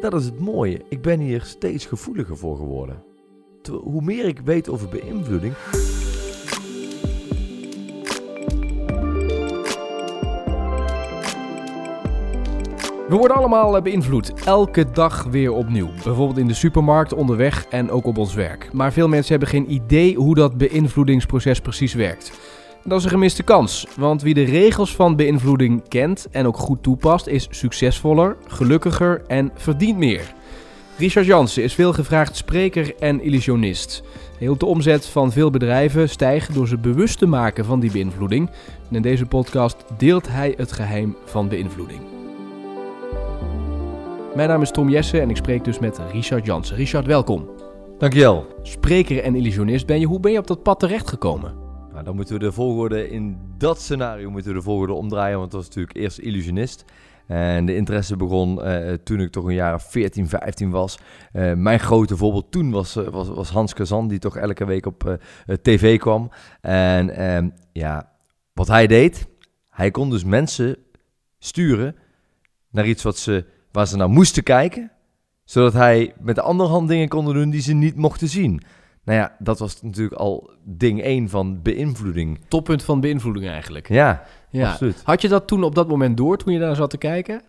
Dat 0.00 0.14
is 0.14 0.24
het 0.24 0.40
mooie. 0.40 0.80
Ik 0.88 1.02
ben 1.02 1.20
hier 1.20 1.42
steeds 1.42 1.86
gevoeliger 1.86 2.36
voor 2.36 2.56
geworden. 2.56 3.02
Hoe 3.82 4.02
meer 4.02 4.24
ik 4.24 4.40
weet 4.40 4.68
over 4.68 4.88
beïnvloeding. 4.88 5.54
We 13.08 13.16
worden 13.16 13.36
allemaal 13.36 13.76
eh, 13.76 13.82
beïnvloed, 13.82 14.32
elke 14.44 14.90
dag 14.90 15.22
weer 15.22 15.52
opnieuw. 15.52 15.88
Bijvoorbeeld 16.04 16.38
in 16.38 16.46
de 16.46 16.54
supermarkt, 16.54 17.12
onderweg 17.12 17.66
en 17.66 17.90
ook 17.90 18.06
op 18.06 18.18
ons 18.18 18.34
werk. 18.34 18.72
Maar 18.72 18.92
veel 18.92 19.08
mensen 19.08 19.30
hebben 19.30 19.48
geen 19.48 19.72
idee 19.72 20.16
hoe 20.16 20.34
dat 20.34 20.56
beïnvloedingsproces 20.58 21.60
precies 21.60 21.94
werkt. 21.94 22.32
Dat 22.86 22.98
is 22.98 23.04
een 23.04 23.10
gemiste 23.10 23.42
kans, 23.42 23.86
want 23.96 24.22
wie 24.22 24.34
de 24.34 24.42
regels 24.42 24.94
van 24.94 25.16
beïnvloeding 25.16 25.88
kent 25.88 26.28
en 26.30 26.46
ook 26.46 26.56
goed 26.56 26.82
toepast, 26.82 27.26
is 27.26 27.46
succesvoller, 27.50 28.36
gelukkiger 28.46 29.22
en 29.26 29.50
verdient 29.54 29.98
meer. 29.98 30.34
Richard 30.96 31.26
Jansen 31.26 31.62
is 31.62 31.74
veelgevraagd 31.74 32.36
spreker 32.36 32.94
en 32.98 33.20
illusionist. 33.20 34.02
Hij 34.04 34.36
hielp 34.38 34.60
de 34.60 34.66
omzet 34.66 35.06
van 35.06 35.32
veel 35.32 35.50
bedrijven 35.50 36.08
stijgen 36.08 36.54
door 36.54 36.68
ze 36.68 36.78
bewust 36.78 37.18
te 37.18 37.26
maken 37.26 37.64
van 37.64 37.80
die 37.80 37.90
beïnvloeding. 37.90 38.50
En 38.88 38.96
in 38.96 39.02
deze 39.02 39.26
podcast 39.26 39.76
deelt 39.98 40.28
hij 40.28 40.54
het 40.56 40.72
geheim 40.72 41.16
van 41.24 41.48
beïnvloeding. 41.48 42.00
Mijn 44.34 44.48
naam 44.48 44.62
is 44.62 44.70
Tom 44.70 44.88
Jesse 44.88 45.20
en 45.20 45.30
ik 45.30 45.36
spreek 45.36 45.64
dus 45.64 45.78
met 45.78 46.00
Richard 46.12 46.46
Jansen. 46.46 46.76
Richard, 46.76 47.06
welkom. 47.06 47.48
Dankjewel. 47.98 48.46
Spreker 48.62 49.22
en 49.22 49.34
illusionist 49.34 49.86
ben 49.86 50.00
je. 50.00 50.06
Hoe 50.06 50.20
ben 50.20 50.32
je 50.32 50.38
op 50.38 50.46
dat 50.46 50.62
pad 50.62 50.78
terechtgekomen? 50.80 51.63
Nou, 52.04 52.16
dan 52.16 52.24
moeten 52.24 52.34
we 52.48 52.50
de 52.50 52.62
volgorde 52.62 53.10
in 53.10 53.38
dat 53.58 53.80
scenario 53.80 54.30
moeten 54.30 54.50
we 54.50 54.56
de 54.56 54.64
volgorde 54.64 54.92
omdraaien. 54.92 55.38
Want 55.38 55.50
dat 55.50 55.60
was 55.60 55.68
natuurlijk 55.68 55.96
eerst 55.96 56.18
illusionist. 56.18 56.84
En 57.26 57.66
de 57.66 57.76
interesse 57.76 58.16
begon 58.16 58.62
eh, 58.62 58.92
toen 58.92 59.20
ik 59.20 59.30
toch 59.30 59.44
een 59.44 59.54
jaar 59.54 59.74
of 59.74 59.90
14, 59.90 60.28
15 60.28 60.70
was. 60.70 60.98
Eh, 61.32 61.52
mijn 61.52 61.80
grote 61.80 62.16
voorbeeld 62.16 62.52
toen 62.52 62.70
was, 62.70 62.96
eh, 62.96 63.08
was, 63.08 63.28
was 63.28 63.50
Hans 63.50 63.74
Kazan, 63.74 64.08
die 64.08 64.18
toch 64.18 64.36
elke 64.36 64.64
week 64.64 64.86
op 64.86 65.18
tv 65.62 65.98
kwam. 65.98 66.30
En 66.60 67.16
ehm, 67.16 67.48
ja, 67.72 68.10
wat 68.52 68.68
hij 68.68 68.86
deed, 68.86 69.26
hij 69.70 69.90
kon 69.90 70.10
dus 70.10 70.24
mensen 70.24 70.76
sturen 71.38 71.96
naar 72.70 72.86
iets 72.86 73.02
wat 73.02 73.18
ze, 73.18 73.44
waar 73.72 73.86
ze 73.86 73.96
naar 73.96 74.10
moesten 74.10 74.42
kijken. 74.42 74.90
Zodat 75.44 75.72
hij 75.72 76.14
met 76.20 76.34
de 76.34 76.42
andere 76.42 76.68
hand 76.68 76.88
dingen 76.88 77.08
kon 77.08 77.24
doen 77.24 77.50
die 77.50 77.62
ze 77.62 77.72
niet 77.72 77.96
mochten 77.96 78.28
zien. 78.28 78.62
Nou 79.04 79.18
ja, 79.18 79.36
dat 79.38 79.58
was 79.58 79.82
natuurlijk 79.82 80.20
al 80.20 80.50
ding 80.64 81.02
1 81.02 81.28
van 81.28 81.62
beïnvloeding. 81.62 82.40
Toppunt 82.48 82.82
van 82.82 83.00
beïnvloeding 83.00 83.46
eigenlijk. 83.46 83.88
Ja, 83.88 84.22
Ja. 84.50 84.70
absoluut. 84.70 85.00
Had 85.04 85.22
je 85.22 85.28
dat 85.28 85.46
toen 85.46 85.62
op 85.64 85.74
dat 85.74 85.88
moment 85.88 86.16
door, 86.16 86.36
toen 86.36 86.52
je 86.52 86.58
daar 86.58 86.76
zat 86.76 86.90
te 86.90 86.98
kijken? 86.98 87.42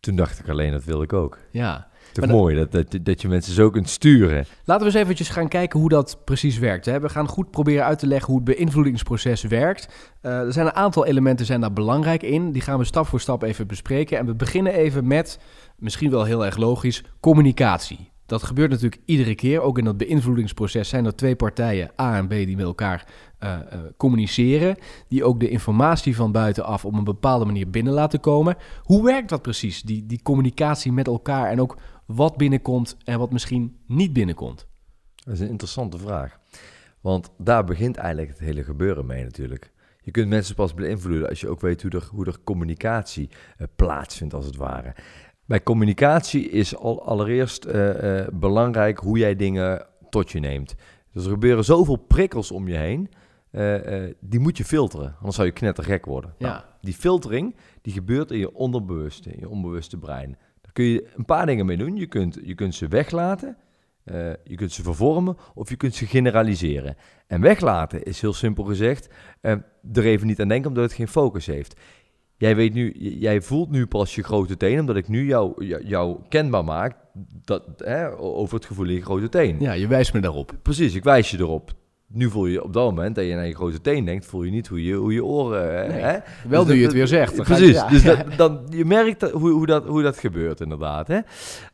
Toen 0.00 0.16
dacht 0.16 0.38
ik 0.38 0.48
alleen, 0.48 0.72
dat 0.72 0.84
wil 0.84 1.02
ik 1.02 1.12
ook. 1.12 1.38
Ja. 1.50 1.88
Toch 2.12 2.26
mooi, 2.26 2.56
dat, 2.56 2.72
dat, 2.72 2.98
dat 3.02 3.22
je 3.22 3.28
mensen 3.28 3.52
zo 3.54 3.70
kunt 3.70 3.88
sturen. 3.88 4.44
Laten 4.64 4.86
we 4.86 4.92
eens 4.92 5.02
eventjes 5.02 5.28
gaan 5.28 5.48
kijken 5.48 5.80
hoe 5.80 5.88
dat 5.88 6.18
precies 6.24 6.58
werkt. 6.58 6.84
Hè. 6.86 7.00
We 7.00 7.08
gaan 7.08 7.28
goed 7.28 7.50
proberen 7.50 7.84
uit 7.84 7.98
te 7.98 8.06
leggen 8.06 8.32
hoe 8.32 8.36
het 8.44 8.56
beïnvloedingsproces 8.56 9.42
werkt. 9.42 9.88
Eh, 10.20 10.38
er 10.40 10.52
zijn 10.52 10.66
een 10.66 10.74
aantal 10.74 11.06
elementen 11.06 11.46
zijn 11.46 11.60
daar 11.60 11.72
belangrijk 11.72 12.22
in. 12.22 12.52
Die 12.52 12.62
gaan 12.62 12.78
we 12.78 12.84
stap 12.84 13.06
voor 13.06 13.20
stap 13.20 13.42
even 13.42 13.66
bespreken. 13.66 14.18
En 14.18 14.26
we 14.26 14.34
beginnen 14.34 14.72
even 14.72 15.06
met, 15.06 15.38
misschien 15.76 16.10
wel 16.10 16.24
heel 16.24 16.44
erg 16.44 16.56
logisch, 16.56 17.04
communicatie. 17.20 18.07
Dat 18.28 18.42
gebeurt 18.42 18.70
natuurlijk 18.70 19.02
iedere 19.04 19.34
keer. 19.34 19.60
Ook 19.60 19.78
in 19.78 19.84
dat 19.84 19.96
beïnvloedingsproces 19.96 20.88
zijn 20.88 21.04
er 21.04 21.16
twee 21.16 21.36
partijen, 21.36 21.90
A 22.00 22.16
en 22.16 22.26
B, 22.26 22.30
die 22.30 22.56
met 22.56 22.64
elkaar 22.64 23.06
eh, 23.38 23.54
eh, 23.54 23.80
communiceren. 23.96 24.76
Die 25.08 25.24
ook 25.24 25.40
de 25.40 25.48
informatie 25.48 26.16
van 26.16 26.32
buitenaf 26.32 26.84
op 26.84 26.94
een 26.94 27.04
bepaalde 27.04 27.44
manier 27.44 27.70
binnen 27.70 27.92
laten 27.92 28.20
komen. 28.20 28.56
Hoe 28.82 29.04
werkt 29.04 29.28
dat 29.28 29.42
precies, 29.42 29.82
die, 29.82 30.06
die 30.06 30.22
communicatie 30.22 30.92
met 30.92 31.06
elkaar 31.06 31.50
en 31.50 31.60
ook 31.60 31.78
wat 32.06 32.36
binnenkomt 32.36 32.96
en 33.04 33.18
wat 33.18 33.32
misschien 33.32 33.76
niet 33.86 34.12
binnenkomt? 34.12 34.66
Dat 35.14 35.34
is 35.34 35.40
een 35.40 35.48
interessante 35.48 35.98
vraag. 35.98 36.38
Want 37.00 37.30
daar 37.38 37.64
begint 37.64 37.96
eigenlijk 37.96 38.28
het 38.28 38.38
hele 38.38 38.64
gebeuren 38.64 39.06
mee 39.06 39.24
natuurlijk. 39.24 39.72
Je 40.00 40.10
kunt 40.10 40.28
mensen 40.28 40.54
pas 40.54 40.74
beïnvloeden 40.74 41.28
als 41.28 41.40
je 41.40 41.48
ook 41.48 41.60
weet 41.60 41.82
hoe 41.82 41.90
er, 41.90 42.08
hoe 42.10 42.26
er 42.26 42.36
communicatie 42.44 43.28
eh, 43.56 43.66
plaatsvindt, 43.76 44.34
als 44.34 44.46
het 44.46 44.56
ware. 44.56 44.94
Bij 45.48 45.62
communicatie 45.62 46.50
is 46.50 46.76
al, 46.76 47.06
allereerst 47.06 47.64
eh, 47.64 48.20
eh, 48.20 48.28
belangrijk 48.32 48.98
hoe 48.98 49.18
jij 49.18 49.36
dingen 49.36 49.86
tot 50.10 50.30
je 50.30 50.40
neemt. 50.40 50.74
Dus 51.12 51.24
er 51.24 51.30
gebeuren 51.30 51.64
zoveel 51.64 51.96
prikkels 51.96 52.50
om 52.50 52.68
je 52.68 52.76
heen, 52.76 53.10
eh, 53.50 54.04
die 54.20 54.40
moet 54.40 54.56
je 54.56 54.64
filteren, 54.64 55.14
anders 55.16 55.36
zou 55.36 55.46
je 55.46 55.52
knettergek 55.52 56.04
worden. 56.04 56.34
Ja. 56.38 56.48
Nou, 56.48 56.62
die 56.80 56.94
filtering, 56.94 57.56
die 57.82 57.92
gebeurt 57.92 58.30
in 58.30 58.38
je 58.38 58.54
onderbewuste, 58.54 59.30
in 59.30 59.38
je 59.38 59.48
onbewuste 59.48 59.98
brein. 59.98 60.36
Daar 60.60 60.72
kun 60.72 60.84
je 60.84 61.10
een 61.16 61.24
paar 61.24 61.46
dingen 61.46 61.66
mee 61.66 61.76
doen. 61.76 61.96
Je 61.96 62.06
kunt, 62.06 62.38
je 62.42 62.54
kunt 62.54 62.74
ze 62.74 62.88
weglaten, 62.88 63.56
je 64.44 64.54
kunt 64.54 64.72
ze 64.72 64.82
vervormen 64.82 65.36
of 65.54 65.68
je 65.68 65.76
kunt 65.76 65.94
ze 65.94 66.06
generaliseren. 66.06 66.96
En 67.26 67.40
weglaten 67.40 68.02
is 68.02 68.20
heel 68.20 68.32
simpel 68.32 68.64
gezegd, 68.64 69.08
er 69.40 69.64
even 70.04 70.26
niet 70.26 70.40
aan 70.40 70.48
denken 70.48 70.68
omdat 70.68 70.84
het 70.84 70.92
geen 70.92 71.08
focus 71.08 71.46
heeft. 71.46 71.80
Jij, 72.38 72.56
weet 72.56 72.74
nu, 72.74 72.92
jij 72.98 73.40
voelt 73.40 73.70
nu 73.70 73.86
pas 73.86 74.14
je 74.14 74.22
grote 74.22 74.56
teen, 74.56 74.80
omdat 74.80 74.96
ik 74.96 75.08
nu 75.08 75.26
jou, 75.26 75.64
jou, 75.64 75.84
jou 75.86 76.16
kenbaar 76.28 76.64
maak 76.64 76.96
dat, 77.44 77.62
hè, 77.76 78.18
over 78.18 78.54
het 78.54 78.64
gevoel 78.66 78.86
in 78.86 78.94
je 78.94 79.02
grote 79.02 79.28
teen. 79.28 79.56
Ja, 79.60 79.72
je 79.72 79.86
wijst 79.86 80.12
me 80.14 80.20
daarop. 80.20 80.52
Precies, 80.62 80.94
ik 80.94 81.04
wijs 81.04 81.30
je 81.30 81.38
erop. 81.38 81.72
Nu 82.12 82.30
voel 82.30 82.46
je 82.46 82.62
op 82.64 82.72
dat 82.72 82.84
moment 82.84 83.14
dat 83.14 83.24
je 83.24 83.34
naar 83.34 83.46
je 83.46 83.54
grote 83.54 83.80
teen 83.80 84.04
denkt, 84.04 84.26
voel 84.26 84.42
je 84.42 84.50
niet 84.50 84.66
hoe 84.66 84.84
je, 84.84 84.94
hoe 84.94 85.12
je 85.12 85.24
oren... 85.24 85.88
Nee. 85.88 86.00
Hè? 86.00 86.18
Wel 86.48 86.64
Dus 86.64 86.72
nu 86.72 86.78
je 86.80 86.84
het 86.86 86.94
weer 86.94 87.06
zegt. 87.06 87.36
dan 87.36 87.46
je- 87.46 87.54
Precies, 87.54 87.74
ja, 87.74 87.88
dus 87.88 88.02
dat, 88.02 88.24
dan, 88.36 88.66
je 88.70 88.84
merkt 88.84 89.20
dat, 89.20 89.30
hoe, 89.30 89.50
hoe, 89.50 89.66
dat, 89.66 89.86
hoe 89.86 90.02
dat 90.02 90.18
gebeurt 90.18 90.60
inderdaad. 90.60 91.08
Hè? 91.08 91.18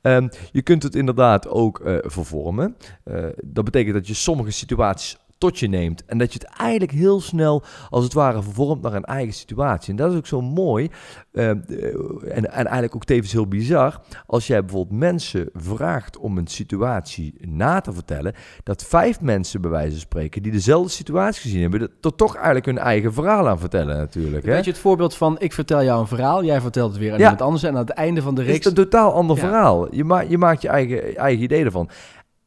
Ehm, 0.02 0.28
je 0.52 0.62
kunt 0.62 0.82
het 0.82 0.94
inderdaad 0.94 1.48
ook 1.48 1.80
eh, 1.80 1.94
vervormen. 2.00 2.76
Eh, 3.04 3.24
dat 3.44 3.64
betekent 3.64 3.94
dat 3.94 4.06
je 4.06 4.14
sommige 4.14 4.50
situaties 4.50 5.16
tot 5.44 5.58
je 5.58 5.68
neemt 5.68 6.04
en 6.04 6.18
dat 6.18 6.32
je 6.32 6.38
het 6.38 6.58
eigenlijk 6.58 6.92
heel 6.92 7.20
snel 7.20 7.62
als 7.90 8.04
het 8.04 8.12
ware 8.12 8.42
vervormt 8.42 8.82
naar 8.82 8.94
een 8.94 9.04
eigen 9.04 9.34
situatie. 9.34 9.90
En 9.90 9.96
dat 9.96 10.10
is 10.12 10.16
ook 10.16 10.26
zo 10.26 10.40
mooi 10.40 10.90
ehm, 11.32 11.58
eh, 11.68 12.36
en, 12.36 12.52
en 12.52 12.64
eigenlijk 12.64 12.94
ook 12.94 13.04
tevens 13.04 13.32
heel 13.32 13.46
bizar. 13.46 14.00
Als 14.26 14.46
jij 14.46 14.60
bijvoorbeeld 14.64 14.98
mensen 15.00 15.48
vraagt 15.54 16.16
om 16.16 16.38
een 16.38 16.46
situatie 16.46 17.34
na 17.40 17.80
te 17.80 17.92
vertellen, 17.92 18.34
dat 18.62 18.84
vijf 18.84 19.20
mensen 19.20 19.60
bij 19.60 19.70
wijze 19.70 19.90
van 19.90 20.00
spreken 20.00 20.42
die 20.42 20.52
dezelfde 20.52 20.88
situatie 20.90 21.42
gezien 21.42 21.60
hebben, 21.62 21.90
dat- 22.00 22.12
toch 22.16 22.34
eigenlijk 22.34 22.66
hun 22.66 22.78
eigen 22.78 23.12
verhaal 23.12 23.48
aan 23.48 23.58
vertellen 23.58 23.96
natuurlijk. 23.96 24.44
Hè? 24.44 24.52
Weet 24.52 24.64
je 24.64 24.70
het 24.70 24.80
voorbeeld 24.80 25.14
van 25.14 25.36
ik 25.38 25.52
vertel 25.52 25.82
jou 25.84 26.00
een 26.00 26.06
verhaal, 26.06 26.44
jij 26.44 26.60
vertelt 26.60 26.90
het 26.90 27.00
weer 27.00 27.12
aan 27.12 27.18
Ja. 27.18 27.22
iemand 27.22 27.42
anders 27.42 27.62
en 27.62 27.70
aan 27.72 27.76
het 27.76 27.90
einde 27.90 28.22
van 28.22 28.34
de 28.34 28.40
Het 28.40 28.48
is 28.50 28.54
reeks... 28.54 28.66
een 28.66 28.74
totaal 28.74 29.12
ander 29.12 29.36
Ja. 29.36 29.42
verhaal. 29.42 29.94
Je, 29.94 30.04
ma 30.04 30.20
je 30.20 30.38
maakt 30.38 30.62
je 30.62 30.68
eigen, 30.68 31.16
eigen 31.16 31.42
idee 31.42 31.64
ervan. 31.64 31.88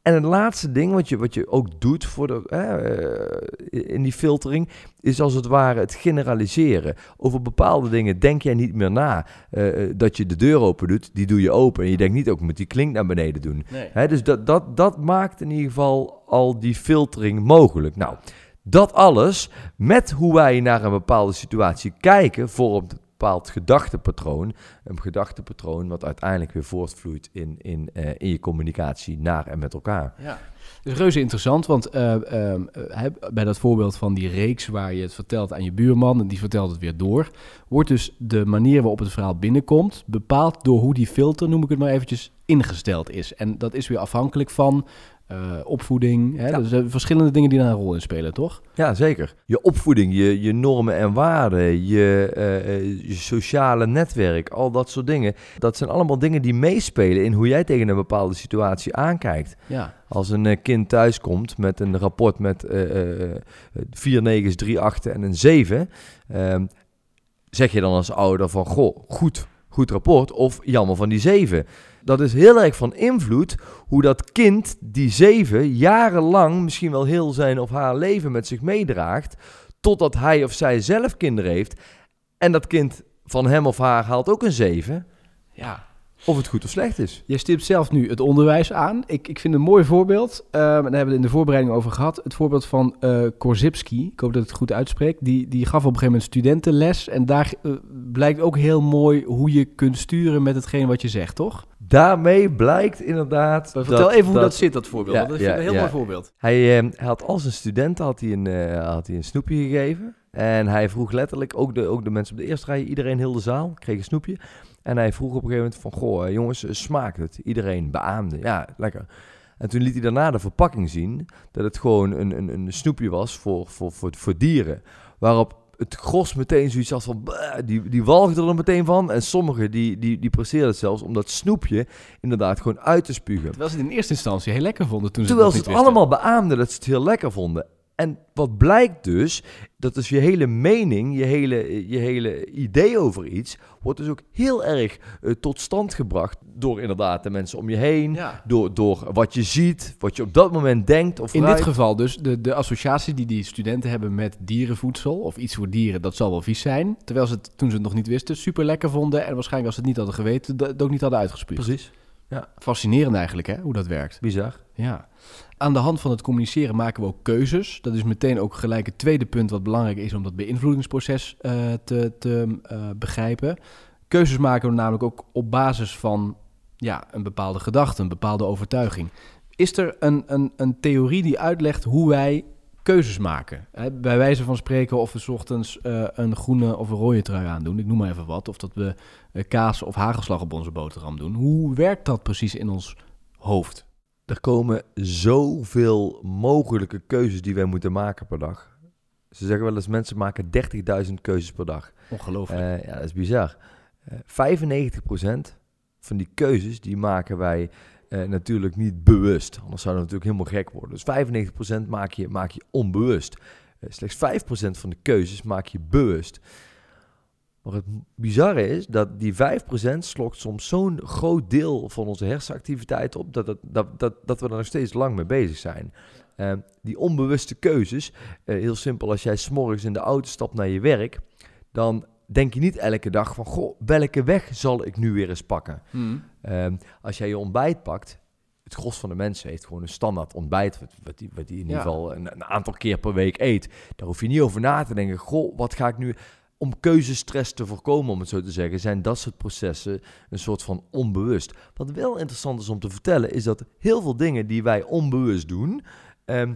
En 0.08 0.14
het 0.14 0.24
laatste 0.24 0.72
ding 0.72 0.92
wat 0.92 1.08
je, 1.08 1.16
wat 1.16 1.34
je 1.34 1.48
ook 1.48 1.80
doet 1.80 2.04
voor 2.04 2.26
de, 2.26 2.42
hè, 2.46 2.76
eh, 2.76 3.94
in 3.94 4.02
die 4.02 4.12
filtering, 4.12 4.68
is 5.00 5.20
als 5.20 5.34
het 5.34 5.46
ware 5.46 5.80
het 5.80 5.94
generaliseren. 5.94 6.94
Over 7.16 7.42
bepaalde 7.42 7.88
dingen 7.88 8.18
denk 8.18 8.42
jij 8.42 8.54
niet 8.54 8.74
meer 8.74 8.90
na. 8.90 9.26
Eh, 9.50 9.82
eh, 9.82 9.92
dat 9.96 10.16
je 10.16 10.26
de 10.26 10.36
deur 10.36 10.60
open 10.60 10.88
doet, 10.88 11.10
die 11.14 11.26
doe 11.26 11.40
je 11.40 11.50
open. 11.50 11.84
En 11.84 11.90
je 11.90 11.96
denkt 11.96 12.14
niet 12.14 12.28
ook, 12.28 12.40
moet 12.40 12.56
die 12.56 12.66
klink 12.66 12.92
naar 12.92 13.06
beneden 13.06 13.42
doen. 13.42 13.64
Nee. 13.70 13.88
Hè, 13.92 14.08
dus 14.08 14.22
dat, 14.22 14.46
dat, 14.46 14.76
dat 14.76 14.98
maakt 14.98 15.40
in 15.40 15.50
ieder 15.50 15.66
geval 15.66 16.22
al 16.26 16.58
die 16.58 16.74
filtering 16.74 17.44
mogelijk. 17.44 17.96
Nou, 17.96 18.16
dat 18.62 18.92
alles 18.92 19.50
met 19.76 20.10
hoe 20.10 20.34
wij 20.34 20.60
naar 20.60 20.84
een 20.84 20.90
bepaalde 20.90 21.32
situatie 21.32 21.92
kijken, 22.00 22.48
vormt 22.48 22.92
een 22.92 22.98
bepaald 23.18 23.50
gedachtepatroon. 23.50 24.54
Een 24.84 25.00
gedachtepatroon 25.00 25.88
wat 25.88 26.04
uiteindelijk 26.04 26.52
weer 26.52 26.64
voortvloeit 26.64 27.28
in, 27.32 27.56
in, 27.58 27.90
eh, 27.92 28.10
in 28.16 28.28
je 28.28 28.38
communicatie 28.38 29.18
naar 29.18 29.46
en 29.46 29.58
met 29.58 29.74
elkaar. 29.74 30.14
Ja. 30.18 30.38
Is 30.82 30.92
reuze 30.92 31.20
interessant, 31.20 31.66
want 31.66 31.86
eh, 31.86 32.52
ehm, 32.52 32.66
eh, 32.66 33.04
bij 33.32 33.44
dat 33.44 33.58
voorbeeld 33.58 33.96
van 33.96 34.14
die 34.14 34.28
reeks 34.28 34.66
waar 34.66 34.94
je 34.94 35.02
het 35.02 35.14
vertelt 35.14 35.52
aan 35.52 35.64
je 35.64 35.72
buurman 35.72 36.20
en 36.20 36.28
die 36.28 36.38
vertelt 36.38 36.70
het 36.70 36.80
weer 36.80 36.96
door, 36.96 37.30
wordt 37.68 37.88
dus 37.88 38.14
de 38.18 38.46
manier 38.46 38.80
waarop 38.80 38.98
het 38.98 39.12
verhaal 39.12 39.38
binnenkomt 39.38 40.02
bepaald 40.06 40.64
door 40.64 40.80
hoe 40.80 40.94
die 40.94 41.06
filter, 41.06 41.48
noem 41.48 41.62
ik 41.62 41.68
het 41.68 41.78
maar 41.78 41.90
eventjes, 41.90 42.32
ingesteld 42.44 43.10
is. 43.10 43.34
En 43.34 43.58
dat 43.58 43.74
is 43.74 43.88
weer 43.88 43.98
afhankelijk 43.98 44.50
van 44.50 44.86
eh, 45.28 45.52
opvoeding. 45.64 46.36
Hè? 46.36 46.48
Ja. 46.48 46.58
Er 46.58 46.64
zijn 46.64 46.90
verschillende 46.90 47.30
dingen 47.30 47.50
die 47.50 47.58
daar 47.58 47.68
een 47.68 47.74
rol 47.74 47.94
in 47.94 48.00
spelen, 48.00 48.34
toch? 48.34 48.62
Ja, 48.74 48.94
zeker. 48.94 49.34
Je 49.44 49.62
opvoeding, 49.62 50.14
je, 50.14 50.40
je 50.40 50.52
normen 50.52 50.96
en 50.96 51.12
waarden, 51.12 51.86
je, 51.86 52.30
eh, 52.34 52.76
eh, 52.76 53.02
je 53.08 53.14
sociale 53.14 53.86
netwerk, 53.86 54.48
al 54.48 54.70
dat 54.70 54.90
soort 54.90 55.06
dingen. 55.06 55.34
Dat 55.58 55.76
zijn 55.76 55.90
allemaal 55.90 56.18
dingen 56.18 56.42
die 56.42 56.54
meespelen 56.54 57.24
in 57.24 57.32
hoe 57.32 57.48
jij 57.48 57.64
tegen 57.64 57.88
een 57.88 57.96
bepaalde 57.96 58.34
situatie 58.34 58.94
aankijkt. 58.94 59.56
Ja. 59.66 59.94
Als 60.08 60.30
een 60.30 60.46
eh, 60.46 60.56
kind 60.62 60.88
thuiskomt 60.88 61.58
met 61.58 61.80
een 61.80 61.98
rapport 61.98 62.38
met 62.38 62.64
eh, 62.64 63.22
eh, 63.22 63.36
vier 63.90 64.22
negens, 64.22 64.54
drie 64.54 64.80
achten 64.80 65.14
en 65.14 65.22
een 65.22 65.34
zeven, 65.34 65.90
ehm, 66.28 66.66
zeg 67.50 67.72
je 67.72 67.80
dan 67.80 67.92
als 67.92 68.10
ouder 68.10 68.48
van, 68.48 68.66
goh, 68.66 68.96
goed, 69.08 69.46
goed 69.68 69.90
rapport, 69.90 70.32
of 70.32 70.58
jammer 70.62 70.96
van 70.96 71.08
die 71.08 71.20
zeven. 71.20 71.66
Dat 72.08 72.20
is 72.20 72.32
heel 72.32 72.62
erg 72.62 72.76
van 72.76 72.94
invloed 72.94 73.56
hoe 73.86 74.02
dat 74.02 74.32
kind 74.32 74.76
die 74.80 75.10
zeven 75.10 75.72
jarenlang 75.72 76.62
misschien 76.62 76.90
wel 76.90 77.04
heel 77.04 77.32
zijn 77.32 77.58
of 77.58 77.70
haar 77.70 77.96
leven 77.96 78.32
met 78.32 78.46
zich 78.46 78.60
meedraagt, 78.60 79.36
totdat 79.80 80.14
hij 80.14 80.44
of 80.44 80.52
zij 80.52 80.80
zelf 80.80 81.16
kinderen 81.16 81.50
heeft. 81.50 81.80
En 82.38 82.52
dat 82.52 82.66
kind 82.66 83.02
van 83.24 83.46
hem 83.46 83.66
of 83.66 83.78
haar 83.78 84.04
haalt 84.04 84.28
ook 84.28 84.42
een 84.42 84.52
zeven. 84.52 85.06
Ja. 85.52 85.86
Of 86.24 86.36
het 86.36 86.46
goed 86.46 86.64
of 86.64 86.70
slecht 86.70 86.98
is. 86.98 87.22
Je 87.26 87.38
stipt 87.38 87.64
zelf 87.64 87.90
nu 87.90 88.08
het 88.08 88.20
onderwijs 88.20 88.72
aan. 88.72 89.02
Ik, 89.06 89.28
ik 89.28 89.38
vind 89.38 89.54
een 89.54 89.60
mooi 89.60 89.84
voorbeeld. 89.84 90.44
Um, 90.44 90.60
daar 90.60 90.72
hebben 90.72 90.92
we 90.92 90.98
het 90.98 91.14
in 91.14 91.22
de 91.22 91.28
voorbereiding 91.28 91.74
over 91.76 91.90
gehad. 91.90 92.20
Het 92.24 92.34
voorbeeld 92.34 92.64
van 92.64 92.96
uh, 93.00 93.26
Korzybski. 93.38 94.10
Ik 94.12 94.20
hoop 94.20 94.32
dat 94.32 94.42
ik 94.42 94.48
het 94.48 94.58
goed 94.58 94.72
uitspreek. 94.72 95.16
Die, 95.20 95.48
die 95.48 95.66
gaf 95.66 95.80
op 95.80 95.92
een 95.92 95.98
gegeven 95.98 96.06
moment 96.06 96.22
studentenles. 96.22 97.08
En 97.08 97.26
daar 97.26 97.52
uh, 97.62 97.72
blijkt 98.12 98.40
ook 98.40 98.56
heel 98.56 98.80
mooi 98.80 99.24
hoe 99.24 99.52
je 99.52 99.64
kunt 99.64 99.98
sturen 99.98 100.42
met 100.42 100.54
hetgeen 100.54 100.86
wat 100.86 101.02
je 101.02 101.08
zegt, 101.08 101.36
toch? 101.36 101.66
Daarmee 101.78 102.50
blijkt 102.50 103.00
inderdaad. 103.00 103.70
Vertel 103.70 103.98
dat, 103.98 104.10
even 104.10 104.24
hoe 104.24 104.34
dat, 104.34 104.42
dat, 104.42 104.54
zit, 104.54 104.72
dat 104.72 104.86
voorbeeld. 104.86 105.16
Ja, 105.16 105.24
dat 105.24 105.40
is 105.40 105.46
een 105.46 105.60
heel 105.60 105.72
ja. 105.72 105.78
mooi 105.78 105.90
voorbeeld. 105.90 106.32
Hij, 106.36 106.82
uh, 106.82 106.90
hij 106.94 107.06
had 107.06 107.22
als 107.22 107.44
een 107.44 107.52
student 107.52 107.98
had 107.98 108.20
hij 108.20 108.32
een, 108.32 108.44
uh, 108.44 108.88
had 108.88 109.06
hij 109.06 109.16
een 109.16 109.24
snoepje 109.24 109.56
gegeven. 109.56 110.14
En 110.30 110.66
hij 110.66 110.88
vroeg 110.88 111.12
letterlijk, 111.12 111.52
ook 111.56 111.74
de, 111.74 111.86
ook 111.86 112.04
de 112.04 112.10
mensen 112.10 112.34
op 112.34 112.40
de 112.40 112.46
eerste 112.46 112.66
rij, 112.66 112.82
iedereen 112.82 113.18
heel 113.18 113.32
de 113.32 113.40
zaal, 113.40 113.72
kreeg 113.74 113.98
een 113.98 114.04
snoepje. 114.04 114.36
En 114.82 114.96
hij 114.96 115.12
vroeg 115.12 115.34
op 115.34 115.42
een 115.44 115.50
gegeven 115.50 115.62
moment 115.62 115.80
van, 115.80 115.92
goh 115.92 116.30
jongens, 116.30 116.64
smaakt 116.70 117.16
het? 117.16 117.40
Iedereen 117.44 117.90
beaamde, 117.90 118.38
ja, 118.38 118.68
lekker. 118.76 119.06
En 119.58 119.68
toen 119.68 119.82
liet 119.82 119.92
hij 119.92 120.02
daarna 120.02 120.30
de 120.30 120.38
verpakking 120.38 120.90
zien, 120.90 121.26
dat 121.50 121.64
het 121.64 121.78
gewoon 121.78 122.12
een, 122.12 122.36
een, 122.36 122.48
een 122.48 122.72
snoepje 122.72 123.10
was 123.10 123.38
voor, 123.38 123.66
voor, 123.66 123.92
voor, 123.92 124.10
voor 124.16 124.36
dieren. 124.36 124.82
Waarop 125.18 125.56
het 125.76 125.94
gros 125.94 126.34
meteen 126.34 126.70
zoiets 126.70 126.92
als 126.92 127.04
van, 127.04 127.22
die, 127.64 127.88
die 127.88 128.04
walgde 128.04 128.46
er 128.46 128.54
meteen 128.54 128.84
van. 128.84 129.12
En 129.12 129.22
sommigen 129.22 129.70
die, 129.70 129.98
die, 129.98 130.18
die 130.18 130.30
presteerden 130.30 130.68
het 130.68 130.78
zelfs 130.78 131.02
om 131.02 131.12
dat 131.12 131.30
snoepje 131.30 131.86
inderdaad 132.20 132.60
gewoon 132.60 132.80
uit 132.80 133.04
te 133.04 133.12
spugen. 133.12 133.48
Terwijl 133.50 133.70
ze 133.70 133.76
het 133.76 133.86
in 133.86 133.92
eerste 133.92 134.12
instantie 134.12 134.52
heel 134.52 134.62
lekker 134.62 134.86
vonden 134.86 135.12
toen 135.12 135.22
ze 135.22 135.28
Terwijl 135.28 135.52
het 135.52 135.64
ze 135.64 135.70
het 135.70 135.78
allemaal 135.78 136.08
beaamden 136.08 136.58
dat 136.58 136.68
ze 136.70 136.74
het 136.74 136.84
heel 136.84 137.02
lekker 137.02 137.32
vonden. 137.32 137.66
En 138.00 138.18
wat 138.34 138.58
blijkt 138.58 139.04
dus, 139.04 139.42
dat 139.76 139.96
is 139.96 140.08
je 140.08 140.18
hele 140.18 140.46
mening, 140.46 141.18
je 141.18 141.24
hele, 141.24 141.88
je 141.88 141.98
hele 141.98 142.46
idee 142.46 142.98
over 142.98 143.26
iets, 143.26 143.58
wordt 143.82 143.98
dus 143.98 144.08
ook 144.08 144.20
heel 144.32 144.64
erg 144.64 144.98
uh, 145.20 145.32
tot 145.40 145.60
stand 145.60 145.94
gebracht 145.94 146.38
door 146.54 146.80
inderdaad 146.80 147.22
de 147.22 147.30
mensen 147.30 147.58
om 147.58 147.70
je 147.70 147.76
heen, 147.76 148.14
ja. 148.14 148.42
door, 148.46 148.74
door 148.74 149.08
wat 149.12 149.34
je 149.34 149.42
ziet, 149.42 149.96
wat 149.98 150.16
je 150.16 150.22
op 150.22 150.34
dat 150.34 150.52
moment 150.52 150.86
denkt. 150.86 151.20
Of 151.20 151.34
In 151.34 151.42
ruikt. 151.42 151.56
dit 151.56 151.66
geval 151.66 151.96
dus 151.96 152.16
de, 152.16 152.40
de 152.40 152.54
associatie 152.54 153.14
die 153.14 153.26
die 153.26 153.44
studenten 153.44 153.90
hebben 153.90 154.14
met 154.14 154.36
dierenvoedsel 154.40 155.18
of 155.18 155.36
iets 155.36 155.54
voor 155.54 155.70
dieren, 155.70 156.02
dat 156.02 156.16
zal 156.16 156.30
wel 156.30 156.42
vies 156.42 156.60
zijn. 156.60 156.96
Terwijl 157.04 157.26
ze 157.26 157.34
het, 157.34 157.52
toen 157.56 157.68
ze 157.68 157.74
het 157.74 157.84
nog 157.84 157.94
niet 157.94 158.06
wisten, 158.06 158.36
super 158.36 158.64
lekker 158.64 158.90
vonden 158.90 159.26
en 159.26 159.34
waarschijnlijk 159.34 159.66
als 159.66 159.74
ze 159.74 159.80
het 159.80 159.88
niet 159.88 159.96
hadden 159.96 160.14
geweten, 160.14 160.56
het 160.56 160.82
ook 160.82 160.90
niet 160.90 161.00
hadden 161.00 161.18
uitgespuugd. 161.18 161.64
Precies. 161.64 161.90
Ja. 162.28 162.48
Fascinerend 162.58 163.14
eigenlijk, 163.14 163.46
hè, 163.46 163.58
hoe 163.60 163.72
dat 163.72 163.86
werkt. 163.86 164.20
Bizar. 164.20 164.56
Ja. 164.74 165.08
Aan 165.56 165.72
de 165.72 165.78
hand 165.78 166.00
van 166.00 166.10
het 166.10 166.22
communiceren 166.22 166.76
maken 166.76 167.02
we 167.02 167.08
ook 167.08 167.22
keuzes. 167.22 167.78
Dat 167.82 167.94
is 167.94 168.02
meteen 168.02 168.40
ook 168.40 168.54
gelijk 168.54 168.86
het 168.86 168.98
tweede 168.98 169.26
punt 169.26 169.50
wat 169.50 169.62
belangrijk 169.62 169.96
is 169.96 170.12
om 170.12 170.22
dat 170.22 170.36
beïnvloedingsproces 170.36 171.36
uh, 171.40 171.52
te, 171.84 172.12
te 172.18 172.58
uh, 172.72 172.90
begrijpen. 172.96 173.58
Keuzes 174.08 174.38
maken 174.38 174.68
we 174.68 174.74
namelijk 174.74 175.02
ook 175.02 175.24
op 175.32 175.50
basis 175.50 175.96
van 175.96 176.36
ja, 176.76 177.04
een 177.10 177.22
bepaalde 177.22 177.60
gedachte, 177.60 178.02
een 178.02 178.08
bepaalde 178.08 178.44
overtuiging. 178.44 179.08
Is 179.50 179.76
er 179.76 179.96
een, 179.98 180.22
een, 180.26 180.52
een 180.56 180.80
theorie 180.80 181.22
die 181.22 181.38
uitlegt 181.38 181.84
hoe 181.84 182.08
wij 182.08 182.44
keuzes 182.88 183.18
maken? 183.18 183.66
Hè, 183.72 183.90
bij 183.90 184.18
wijze 184.18 184.44
van 184.44 184.56
spreken 184.56 184.96
of 184.96 185.12
we 185.12 185.18
's 185.18 185.28
ochtends 185.28 185.78
uh, 185.82 186.06
een 186.12 186.36
groene 186.36 186.76
of 186.76 186.90
een 186.90 186.96
rode 186.96 187.22
trui 187.22 187.46
aandoen, 187.46 187.78
ik 187.78 187.86
noem 187.86 187.96
maar 187.96 188.10
even 188.10 188.26
wat. 188.26 188.48
Of 188.48 188.56
dat 188.56 188.74
we 188.74 188.94
kaas 189.48 189.82
of 189.82 189.94
hagelslag 189.94 190.40
op 190.40 190.52
onze 190.52 190.70
boterham 190.70 191.16
doen. 191.16 191.34
Hoe 191.34 191.74
werkt 191.74 192.04
dat 192.04 192.22
precies 192.22 192.54
in 192.54 192.68
ons 192.68 192.96
hoofd? 193.36 193.86
Er 194.24 194.40
komen 194.40 194.82
zoveel 194.94 196.20
mogelijke 196.22 196.98
keuzes 196.98 197.42
die 197.42 197.54
wij 197.54 197.64
moeten 197.64 197.92
maken 197.92 198.26
per 198.26 198.38
dag. 198.38 198.78
Ze 199.30 199.46
zeggen 199.46 199.64
wel 199.64 199.74
eens, 199.74 199.88
mensen 199.88 200.16
maken 200.16 200.50
30.000 201.06 201.14
keuzes 201.20 201.52
per 201.52 201.66
dag. 201.66 201.92
Ongelooflijk. 202.10 202.60
Uh, 202.60 202.84
ja, 202.84 202.94
dat 202.94 203.04
is 203.04 203.12
bizar. 203.12 203.56
Uh, 204.12 204.18
95% 204.18 205.40
van 205.98 206.16
die 206.16 206.28
keuzes, 206.34 206.80
die 206.80 206.96
maken 206.96 207.38
wij 207.38 207.70
uh, 208.08 208.22
natuurlijk 208.22 208.76
niet 208.76 209.04
bewust. 209.04 209.58
Anders 209.62 209.82
zouden 209.82 210.04
we 210.04 210.12
natuurlijk 210.12 210.38
helemaal 210.38 210.62
gek 210.62 210.70
worden. 210.70 210.98
Dus 211.50 211.84
95% 211.84 211.88
maak 211.88 212.12
je, 212.12 212.28
maak 212.28 212.50
je 212.50 212.62
onbewust. 212.70 213.36
Uh, 213.80 213.90
slechts 213.90 214.16
5% 214.16 214.70
van 214.70 214.90
de 214.90 214.96
keuzes 215.02 215.42
maak 215.42 215.66
je 215.66 215.78
bewust. 215.80 216.40
Maar 217.62 217.72
het 217.72 217.84
bizarre 218.14 218.68
is 218.68 218.86
dat 218.86 219.20
die 219.20 219.34
5% 219.34 219.36
slokt 219.98 220.36
soms 220.36 220.68
zo'n 220.68 221.00
groot 221.02 221.50
deel 221.50 221.88
van 221.88 222.06
onze 222.06 222.24
hersenactiviteit 222.24 223.16
op, 223.16 223.32
dat, 223.32 223.46
het, 223.46 223.58
dat, 223.62 223.98
dat, 223.98 224.14
dat 224.24 224.40
we 224.40 224.48
er 224.48 224.56
nog 224.56 224.66
steeds 224.66 224.92
lang 224.92 225.16
mee 225.16 225.26
bezig 225.26 225.56
zijn. 225.56 225.92
Uh, 226.36 226.52
die 226.82 226.98
onbewuste 226.98 227.54
keuzes, 227.54 228.12
heel 228.44 228.74
simpel, 228.74 229.10
als 229.10 229.22
jij 229.22 229.36
s'morgens 229.36 229.84
in 229.84 229.92
de 229.92 229.98
auto 229.98 230.28
stapt 230.28 230.54
naar 230.54 230.68
je 230.68 230.80
werk, 230.80 231.20
dan 231.72 232.06
denk 232.30 232.54
je 232.54 232.60
niet 232.60 232.76
elke 232.76 233.10
dag 233.10 233.34
van, 233.34 233.44
goh, 233.44 233.80
welke 233.84 234.22
weg 234.22 234.48
zal 234.52 234.86
ik 234.86 234.96
nu 234.96 235.12
weer 235.12 235.28
eens 235.28 235.42
pakken? 235.42 235.82
Hmm. 235.90 236.22
Uh, 236.48 236.66
als 237.02 237.18
jij 237.18 237.28
je 237.28 237.38
ontbijt 237.38 237.82
pakt, 237.82 238.18
het 238.64 238.74
gros 238.74 238.98
van 238.98 239.08
de 239.08 239.14
mensen 239.14 239.50
heeft 239.50 239.66
gewoon 239.66 239.82
een 239.82 239.88
standaard 239.88 240.34
ontbijt, 240.34 240.80
wat, 240.80 240.92
wat, 241.02 241.18
die, 241.18 241.30
wat 241.34 241.46
die 241.48 241.56
in 241.58 241.62
ieder 241.62 241.76
Ja. 241.76 241.82
geval 241.82 242.14
een, 242.14 242.32
een 242.32 242.44
aantal 242.44 242.72
keer 242.72 242.98
per 242.98 243.14
week 243.14 243.40
eet. 243.40 243.68
Daar 243.96 244.06
hoef 244.06 244.20
je 244.20 244.26
niet 244.28 244.40
over 244.40 244.60
na 244.60 244.84
te 244.84 244.94
denken, 244.94 245.16
goh, 245.16 245.56
wat 245.56 245.74
ga 245.74 245.88
ik 245.88 245.98
nu 245.98 246.14
om 246.56 246.80
keuzestress 246.80 247.52
te 247.52 247.66
voorkomen, 247.66 248.12
om 248.12 248.20
het 248.20 248.28
zo 248.28 248.40
te 248.40 248.50
zeggen, 248.50 248.80
zijn 248.80 249.02
dat 249.02 249.18
soort 249.18 249.36
processen 249.36 250.00
een 250.30 250.38
soort 250.38 250.62
van 250.62 250.84
onbewust. 250.90 251.52
Wat 251.74 251.90
wel 251.90 252.18
interessant 252.18 252.60
is 252.60 252.68
om 252.68 252.78
te 252.78 252.90
vertellen, 252.90 253.30
is 253.32 253.44
dat 253.44 253.64
heel 253.78 254.02
veel 254.02 254.16
dingen 254.16 254.46
die 254.46 254.62
wij 254.62 254.82
onbewust 254.82 255.48
doen, 255.48 255.84
ehm, 256.24 256.54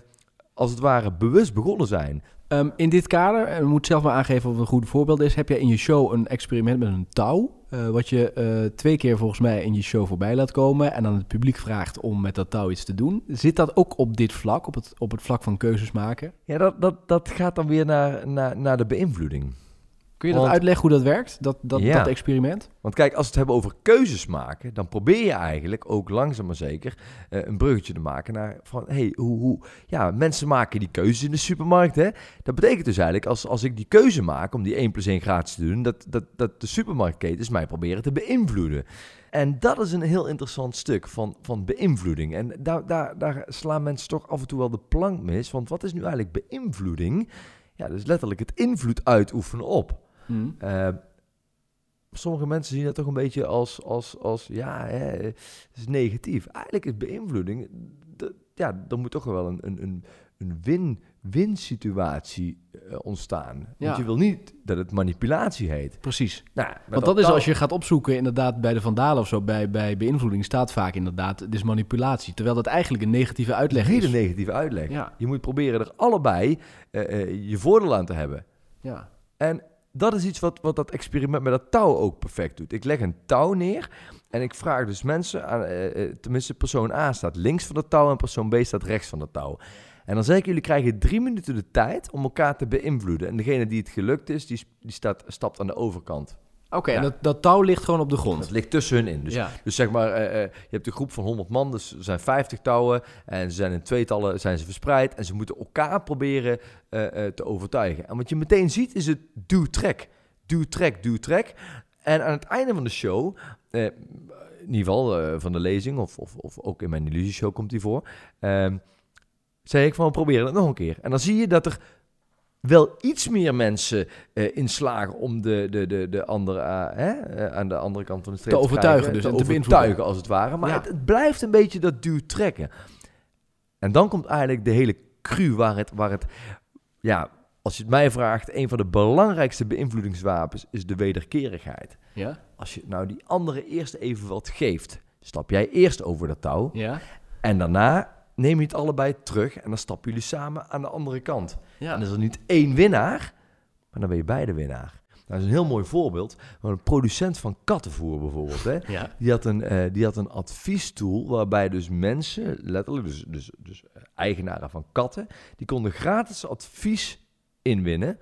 als 0.55 0.71
het 0.71 0.81
ware 0.81 1.13
bewust 1.13 1.55
begonnen 1.55 1.87
zijn. 1.87 2.23
Um, 2.53 2.73
in 2.77 2.89
dit 2.89 3.07
kader, 3.07 3.47
en 3.47 3.65
moet 3.65 3.87
zelf 3.87 4.03
maar 4.03 4.13
aangeven 4.13 4.51
of 4.51 4.55
het 4.57 4.65
een 4.65 4.69
goed 4.69 4.89
voorbeeld 4.89 5.21
is, 5.21 5.35
heb 5.35 5.49
jij 5.49 5.59
in 5.59 5.69
je 5.69 5.77
show 5.77 6.13
een 6.13 6.27
experiment 6.27 6.79
met 6.79 6.89
een 6.89 7.07
touw. 7.09 7.51
Uh, 7.71 7.89
wat 7.89 8.09
je 8.09 8.33
uh, 8.39 8.77
twee 8.77 8.97
keer 8.97 9.19
volgens 9.19 9.41
mij 9.41 9.63
in 9.63 9.75
je 9.75 9.83
show 9.83 10.07
voorbij 10.07 10.35
laat 10.35 10.51
komen 10.51 10.93
en 10.93 11.07
aan 11.07 11.15
het 11.15 11.27
publiek 11.27 11.57
vraagt 11.57 12.01
om 12.01 12.21
met 12.21 12.35
dat 12.35 12.51
touw 12.51 12.71
iets 12.71 12.85
te 12.85 12.95
doen. 12.95 13.23
Zit 13.27 13.57
dat 13.57 13.77
ook 13.77 13.99
op 13.99 14.17
dit 14.17 14.33
vlak, 14.33 14.67
op 14.67 14.75
het, 14.75 14.93
op 14.99 15.11
het 15.11 15.23
vlak 15.23 15.43
van 15.43 15.57
keuzes 15.57 15.93
maken? 15.93 16.33
Ja, 16.45 16.59
dat, 16.59 16.81
dat, 16.81 17.09
dat 17.09 17.29
gaat 17.29 17.55
dan 17.55 17.67
weer 17.67 17.87
naar, 17.87 18.29
naar, 18.29 18.59
naar 18.59 18.77
de 18.77 18.87
beïnvloeding. 18.87 19.55
Kun 20.23 20.31
je 20.31 20.37
dat 20.37 20.47
uitleggen 20.47 20.81
hoe 20.81 20.91
dat 20.91 21.03
werkt, 21.03 21.37
dat, 21.41 21.57
dat, 21.61 21.81
Ja. 21.81 21.99
dat 21.99 22.07
experiment? 22.07 22.71
Want 22.81 22.95
kijk, 22.95 23.13
als 23.13 23.23
we 23.23 23.27
het 23.27 23.37
hebben 23.37 23.55
over 23.55 23.73
keuzes 23.83 24.27
maken, 24.27 24.75
dan 24.75 24.89
probeer 24.89 25.25
je 25.25 25.33
eigenlijk 25.33 25.91
ook 25.91 26.09
langzaam 26.09 26.47
maar 26.47 26.55
zeker 26.55 26.99
eh, 27.29 27.41
een 27.45 27.57
bruggetje 27.57 27.93
te 27.93 28.01
maken 28.01 28.35
naar 28.35 28.59
van, 28.63 28.85
hey, 28.87 29.13
hoe, 29.17 29.39
hoe, 29.39 29.59
ja, 29.87 30.11
mensen 30.11 30.49
maken 30.49 30.81
die 30.81 30.89
keuzes 30.91 31.23
in 31.23 31.31
de 31.31 31.37
supermarkt, 31.37 31.97
hè. 31.97 32.09
Dat 32.43 32.55
betekent 32.55 32.85
dus 32.85 32.97
eigenlijk, 32.97 33.27
als, 33.27 33.47
als 33.47 33.63
ik 33.63 33.77
die 33.77 33.85
keuze 33.85 34.23
maak 34.23 34.55
om 34.55 34.63
die 34.63 34.75
1 34.75 34.91
plus 34.91 35.07
1 35.07 35.21
gratis 35.21 35.55
te 35.55 35.67
doen, 35.67 35.83
dat, 35.83 36.05
dat, 36.09 36.25
dat 36.37 36.61
de 36.61 36.67
supermarktketens 36.67 37.49
mij 37.49 37.67
proberen 37.67 38.03
te 38.03 38.13
beïnvloeden. 38.13 38.85
En 39.31 39.59
dat 39.59 39.81
is 39.81 39.93
een 39.93 40.03
heel 40.03 40.27
interessant 40.27 40.77
stuk 40.77 41.09
van, 41.09 41.37
van 41.41 41.65
beïnvloeding. 41.65 42.35
En 42.35 42.53
daar, 42.59 42.87
daar, 42.87 43.19
daar 43.19 43.45
slaan 43.47 43.83
mensen 43.83 44.09
toch 44.09 44.29
af 44.29 44.41
en 44.41 44.47
toe 44.47 44.59
wel 44.59 44.71
de 44.71 44.81
plank 44.89 45.23
mis, 45.23 45.51
want 45.51 45.69
wat 45.69 45.85
is 45.85 45.93
nu 45.93 46.01
eigenlijk 46.01 46.47
beïnvloeding? 46.49 47.31
Ja, 47.75 47.89
is 47.89 48.07
letterlijk 48.07 48.41
het 48.41 48.53
invloed 48.55 49.05
uitoefenen 49.05 49.67
op. 49.67 50.01
Hmm. 50.27 50.57
Uh, 50.65 50.89
sommige 52.13 52.47
mensen 52.47 52.75
zien 52.77 52.85
dat 52.85 52.95
toch 52.95 53.07
een 53.07 53.15
beetje 53.15 53.47
als, 53.47 53.83
als, 53.83 54.19
als 54.19 54.47
ja, 54.47 54.87
hè, 54.87 55.07
het 55.07 55.37
is 55.77 55.87
negatief. 55.89 56.47
Eigenlijk 56.47 56.85
is 56.87 56.97
beïnvloeding, 56.97 57.69
ja, 58.55 58.85
er 58.89 58.99
moet 58.99 59.11
toch 59.11 59.25
wel 59.25 59.47
een, 59.47 59.59
een, 59.61 59.83
een, 59.83 60.05
een 60.39 60.59
win-win 60.63 61.57
situatie 61.57 62.59
eh, 62.73 62.99
ontstaan. 63.03 63.55
Want 63.57 63.67
Ja. 63.79 63.97
je 63.97 64.05
wil 64.05 64.17
niet 64.17 64.55
dat 64.65 64.77
het 64.77 64.91
manipulatie 64.93 65.71
heet. 65.71 66.01
Precies. 66.01 66.43
Nou, 66.53 66.75
Want 66.89 67.05
dat 67.05 67.19
is 67.19 67.25
als 67.25 67.45
je 67.45 67.55
gaat 67.55 67.73
opzoeken, 67.73 68.17
inderdaad, 68.17 68.61
bij 68.61 68.75
de 68.75 68.81
vandalen 68.81 69.23
of 69.23 69.29
zo, 69.29 69.41
bij, 69.43 69.71
bij 69.71 69.97
beïnvloeding 69.97 70.45
staat 70.45 70.73
vaak 70.73 70.95
inderdaad, 70.95 71.41
het 71.41 71.55
is 71.55 71.63
manipulatie. 71.63 72.35
Terwijl 72.35 72.57
dat 72.57 72.67
eigenlijk 72.67 73.03
een 73.05 73.11
negatieve 73.11 73.51
een 73.53 73.57
uitleg 73.59 73.87
hele 73.87 74.07
is. 74.07 74.13
negatieve 74.13 74.53
uitleg. 74.53 74.89
Ja, 74.89 75.13
Je 75.19 75.27
moet 75.27 75.41
proberen 75.41 75.81
er 75.81 75.93
allebei 75.97 76.59
eh, 76.91 77.21
eh, 77.23 77.49
je 77.51 77.59
voordeel 77.59 77.95
aan 77.97 78.07
te 78.07 78.13
hebben. 78.13 78.45
ja. 78.81 79.11
En 79.37 79.63
dat 79.93 80.15
is 80.15 80.25
iets 80.25 80.39
wat, 80.39 80.61
wat 80.61 80.77
dat 80.77 80.91
experiment 80.91 81.43
met 81.43 81.53
dat 81.53 81.71
touw 81.71 81.97
ook 81.97 82.19
perfect 82.19 82.57
doet. 82.57 82.73
Ik 82.73 82.85
leg 82.85 83.01
een 83.01 83.17
touw 83.27 83.53
neer 83.53 83.91
en 84.31 84.43
ik 84.43 84.55
vraag 84.55 84.87
dus 84.87 85.03
mensen, 85.03 85.47
aan, 85.47 85.65
eh, 85.65 86.05
eh, 86.05 86.17
tenminste 86.21 86.55
persoon 86.55 86.93
A 86.93 87.13
staat 87.13 87.37
links 87.37 87.65
van 87.65 87.75
dat 87.75 87.91
touw 87.91 88.11
en 88.11 88.17
persoon 88.17 88.49
B 88.49 88.57
staat 88.61 88.83
rechts 88.83 89.09
van 89.09 89.19
dat 89.19 89.33
touw. 89.33 89.59
En 90.05 90.15
dan 90.15 90.25
zeg 90.25 90.37
ik, 90.37 90.47
jullie 90.47 90.61
krijgen 90.61 90.99
drie 90.99 91.21
minuten 91.21 91.55
de 91.55 91.71
tijd 91.71 92.11
om 92.11 92.23
elkaar 92.23 92.57
te 92.57 92.67
beïnvloeden. 92.67 93.29
En 93.29 93.37
degene 93.37 93.67
die 93.67 93.79
het 93.79 93.89
gelukt 93.89 94.31
is, 94.31 94.47
die, 94.47 94.67
die 94.81 94.93
staat, 94.93 95.25
stapt 95.27 95.61
aan 95.61 95.67
de 95.67 95.77
overkant. 95.77 96.39
Oké, 96.73 96.91
Ja. 96.91 96.97
en 96.97 97.03
dat, 97.03 97.15
dat 97.21 97.43
touw 97.43 97.63
ligt 97.63 97.85
gewoon 97.85 98.01
op 98.01 98.11
de 98.11 98.17
grond. 98.17 98.41
Dat 98.41 98.51
ligt 98.51 98.71
tussen 98.71 98.97
hun 98.97 99.07
in. 99.09 99.25
Dus, 99.25 99.35
ja. 99.35 99.51
dus 99.65 99.75
zeg 99.75 99.91
maar, 99.91 100.13
eh, 100.13 100.43
eh, 100.43 100.51
je 100.53 100.69
hebt 100.71 100.87
een 100.87 100.93
groep 100.93 101.13
van 101.13 101.25
100 101.25 101.49
man, 101.49 101.71
dus 101.71 101.97
er 101.97 102.05
zijn 102.05 102.21
50 102.21 102.59
touwen. 102.59 103.03
En 103.27 103.51
ze 103.51 103.57
zijn 103.57 103.73
in 103.73 103.83
tweetallen 103.83 104.41
zijn 104.41 104.59
ze 104.59 104.65
verspreid. 104.65 105.15
En 105.15 105.25
ze 105.25 105.35
moeten 105.35 105.57
elkaar 105.57 106.03
proberen 106.03 106.59
eh, 106.89 107.27
te 107.27 107.45
overtuigen. 107.45 108.09
En 108.09 108.17
wat 108.17 108.29
je 108.29 108.37
meteen 108.37 108.71
ziet 108.71 108.95
is 108.95 109.07
het 109.07 109.19
duw-trek. 109.35 110.09
Duw-trek, 110.47 111.03
duw-trek. 111.03 111.55
En 112.03 112.25
aan 112.25 112.33
het 112.33 112.45
einde 112.45 112.75
van 112.75 112.85
de 112.85 112.91
show, 112.91 113.37
in 113.71 113.93
ieder 114.67 114.85
geval 114.85 115.41
van 115.41 115.53
de 115.53 115.61
lezing, 115.61 115.99
of, 115.99 116.19
of, 116.19 116.37
of 116.37 116.59
ook 116.59 116.83
in 116.83 116.91
mijn 116.91 117.07
illusieshow 117.07 117.53
komt 117.53 117.71
die 117.71 117.81
voor, 117.81 118.09
ehm, 118.39 118.77
zei 119.63 119.87
ik 119.87 119.95
van 119.95 120.07
we 120.07 120.11
proberen 120.11 120.45
het 120.47 120.55
nog 120.55 120.67
een 120.67 120.75
keer. 120.75 120.99
En 121.03 121.11
dan 121.11 121.21
zie 121.21 121.37
je 121.37 121.47
dat 121.47 121.67
er 121.67 121.79
wel 122.63 122.95
iets 123.01 123.29
meer 123.29 123.55
mensen 123.55 124.09
uh, 124.35 124.57
in 124.57 124.69
slagen 124.69 125.15
om 125.15 125.41
de, 125.41 125.67
de, 125.71 125.87
de, 125.87 126.09
de 126.09 126.25
andere, 126.25 126.59
uh, 126.59 126.87
hè, 126.93 127.37
uh, 127.37 127.57
aan 127.57 127.69
de 127.69 127.77
andere 127.77 128.05
kant 128.05 128.25
van 128.25 128.33
de 128.33 128.39
streep 128.39 128.55
te, 128.55 128.61
overtuigen. 128.61 129.13
dus 129.13 129.23
te, 129.23 129.29
te 129.29 129.35
overtuigen 129.35 130.05
als 130.05 130.17
het 130.17 130.27
ware. 130.27 130.57
Maar 130.57 130.71
ja. 130.71 130.77
het, 130.77 130.87
het, 130.87 131.05
blijft 131.05 131.43
een 131.43 131.51
beetje 131.51 131.79
dat 131.79 132.03
duw 132.03 132.19
trekken. 132.27 132.71
En 133.79 133.93
dan 133.93 134.09
komt 134.09 134.25
eigenlijk 134.27 134.65
de 134.65 134.71
hele 134.71 134.97
cru 135.23 135.55
waar 135.55 135.77
het, 135.77 135.91
waar 135.95 136.11
het, 136.11 136.25
ja, 137.01 137.31
als 137.63 137.77
je 137.77 137.83
het 137.83 137.91
mij 137.91 138.11
vraagt, 138.11 138.55
een 138.55 138.69
van 138.69 138.79
de 138.79 138.87
belangrijkste 138.87 139.67
beïnvloedingswapens 139.67 140.67
is 140.71 140.87
de 140.87 140.95
wederkerigheid. 140.95 141.99
Ja? 142.15 142.39
Als 142.57 142.75
je 142.75 142.83
nou 142.87 143.07
die 143.07 143.23
andere 143.27 143.67
eerst 143.67 143.95
even 143.95 144.29
wat 144.29 144.49
geeft, 144.49 145.01
stap 145.21 145.51
jij 145.51 145.69
eerst 145.69 146.03
over 146.03 146.29
dat 146.29 146.41
touw. 146.41 146.71
Ja? 146.73 147.01
En 147.41 147.59
daarna 147.59 148.22
neem 148.43 148.59
je 148.59 148.65
het 148.65 148.75
allebei 148.75 149.15
terug 149.23 149.57
en 149.57 149.69
dan 149.69 149.79
stappen 149.79 150.11
jullie 150.11 150.27
samen 150.27 150.71
aan 150.71 150.81
de 150.81 150.89
andere 150.89 151.21
kant. 151.21 151.57
Ja. 151.79 151.93
En 151.93 151.99
dan 151.99 152.09
is 152.09 152.13
er 152.13 152.19
niet 152.19 152.39
één 152.47 152.75
winnaar, 152.75 153.35
maar 153.91 154.01
dan 154.01 154.09
ben 154.09 154.17
je 154.17 154.25
beide 154.25 154.53
winnaar. 154.53 155.01
Dat 155.27 155.41
is 155.41 155.47
een 155.47 155.53
heel 155.53 155.65
mooi 155.65 155.85
voorbeeld. 155.85 156.37
Een 156.63 156.83
producent 156.83 157.39
van 157.39 157.57
kattenvoer 157.65 158.21
bijvoorbeeld. 158.21 158.65
Hè? 158.65 158.79
Ja. 158.87 159.11
Die, 159.19 159.31
had 159.31 159.45
een, 159.45 159.73
uh, 159.73 159.93
die 159.93 160.05
had 160.05 160.17
een 160.17 160.31
adviestool 160.31 161.29
waarbij 161.29 161.69
dus 161.69 161.89
mensen, 161.89 162.59
letterlijk 162.61 163.07
dus, 163.07 163.25
dus, 163.29 163.51
dus 163.59 163.85
eigenaren 164.15 164.71
van 164.71 164.85
katten, 164.93 165.27
die 165.57 165.67
konden 165.67 165.93
gratis 165.93 166.47
advies 166.47 167.19
inwinnen 167.63 168.19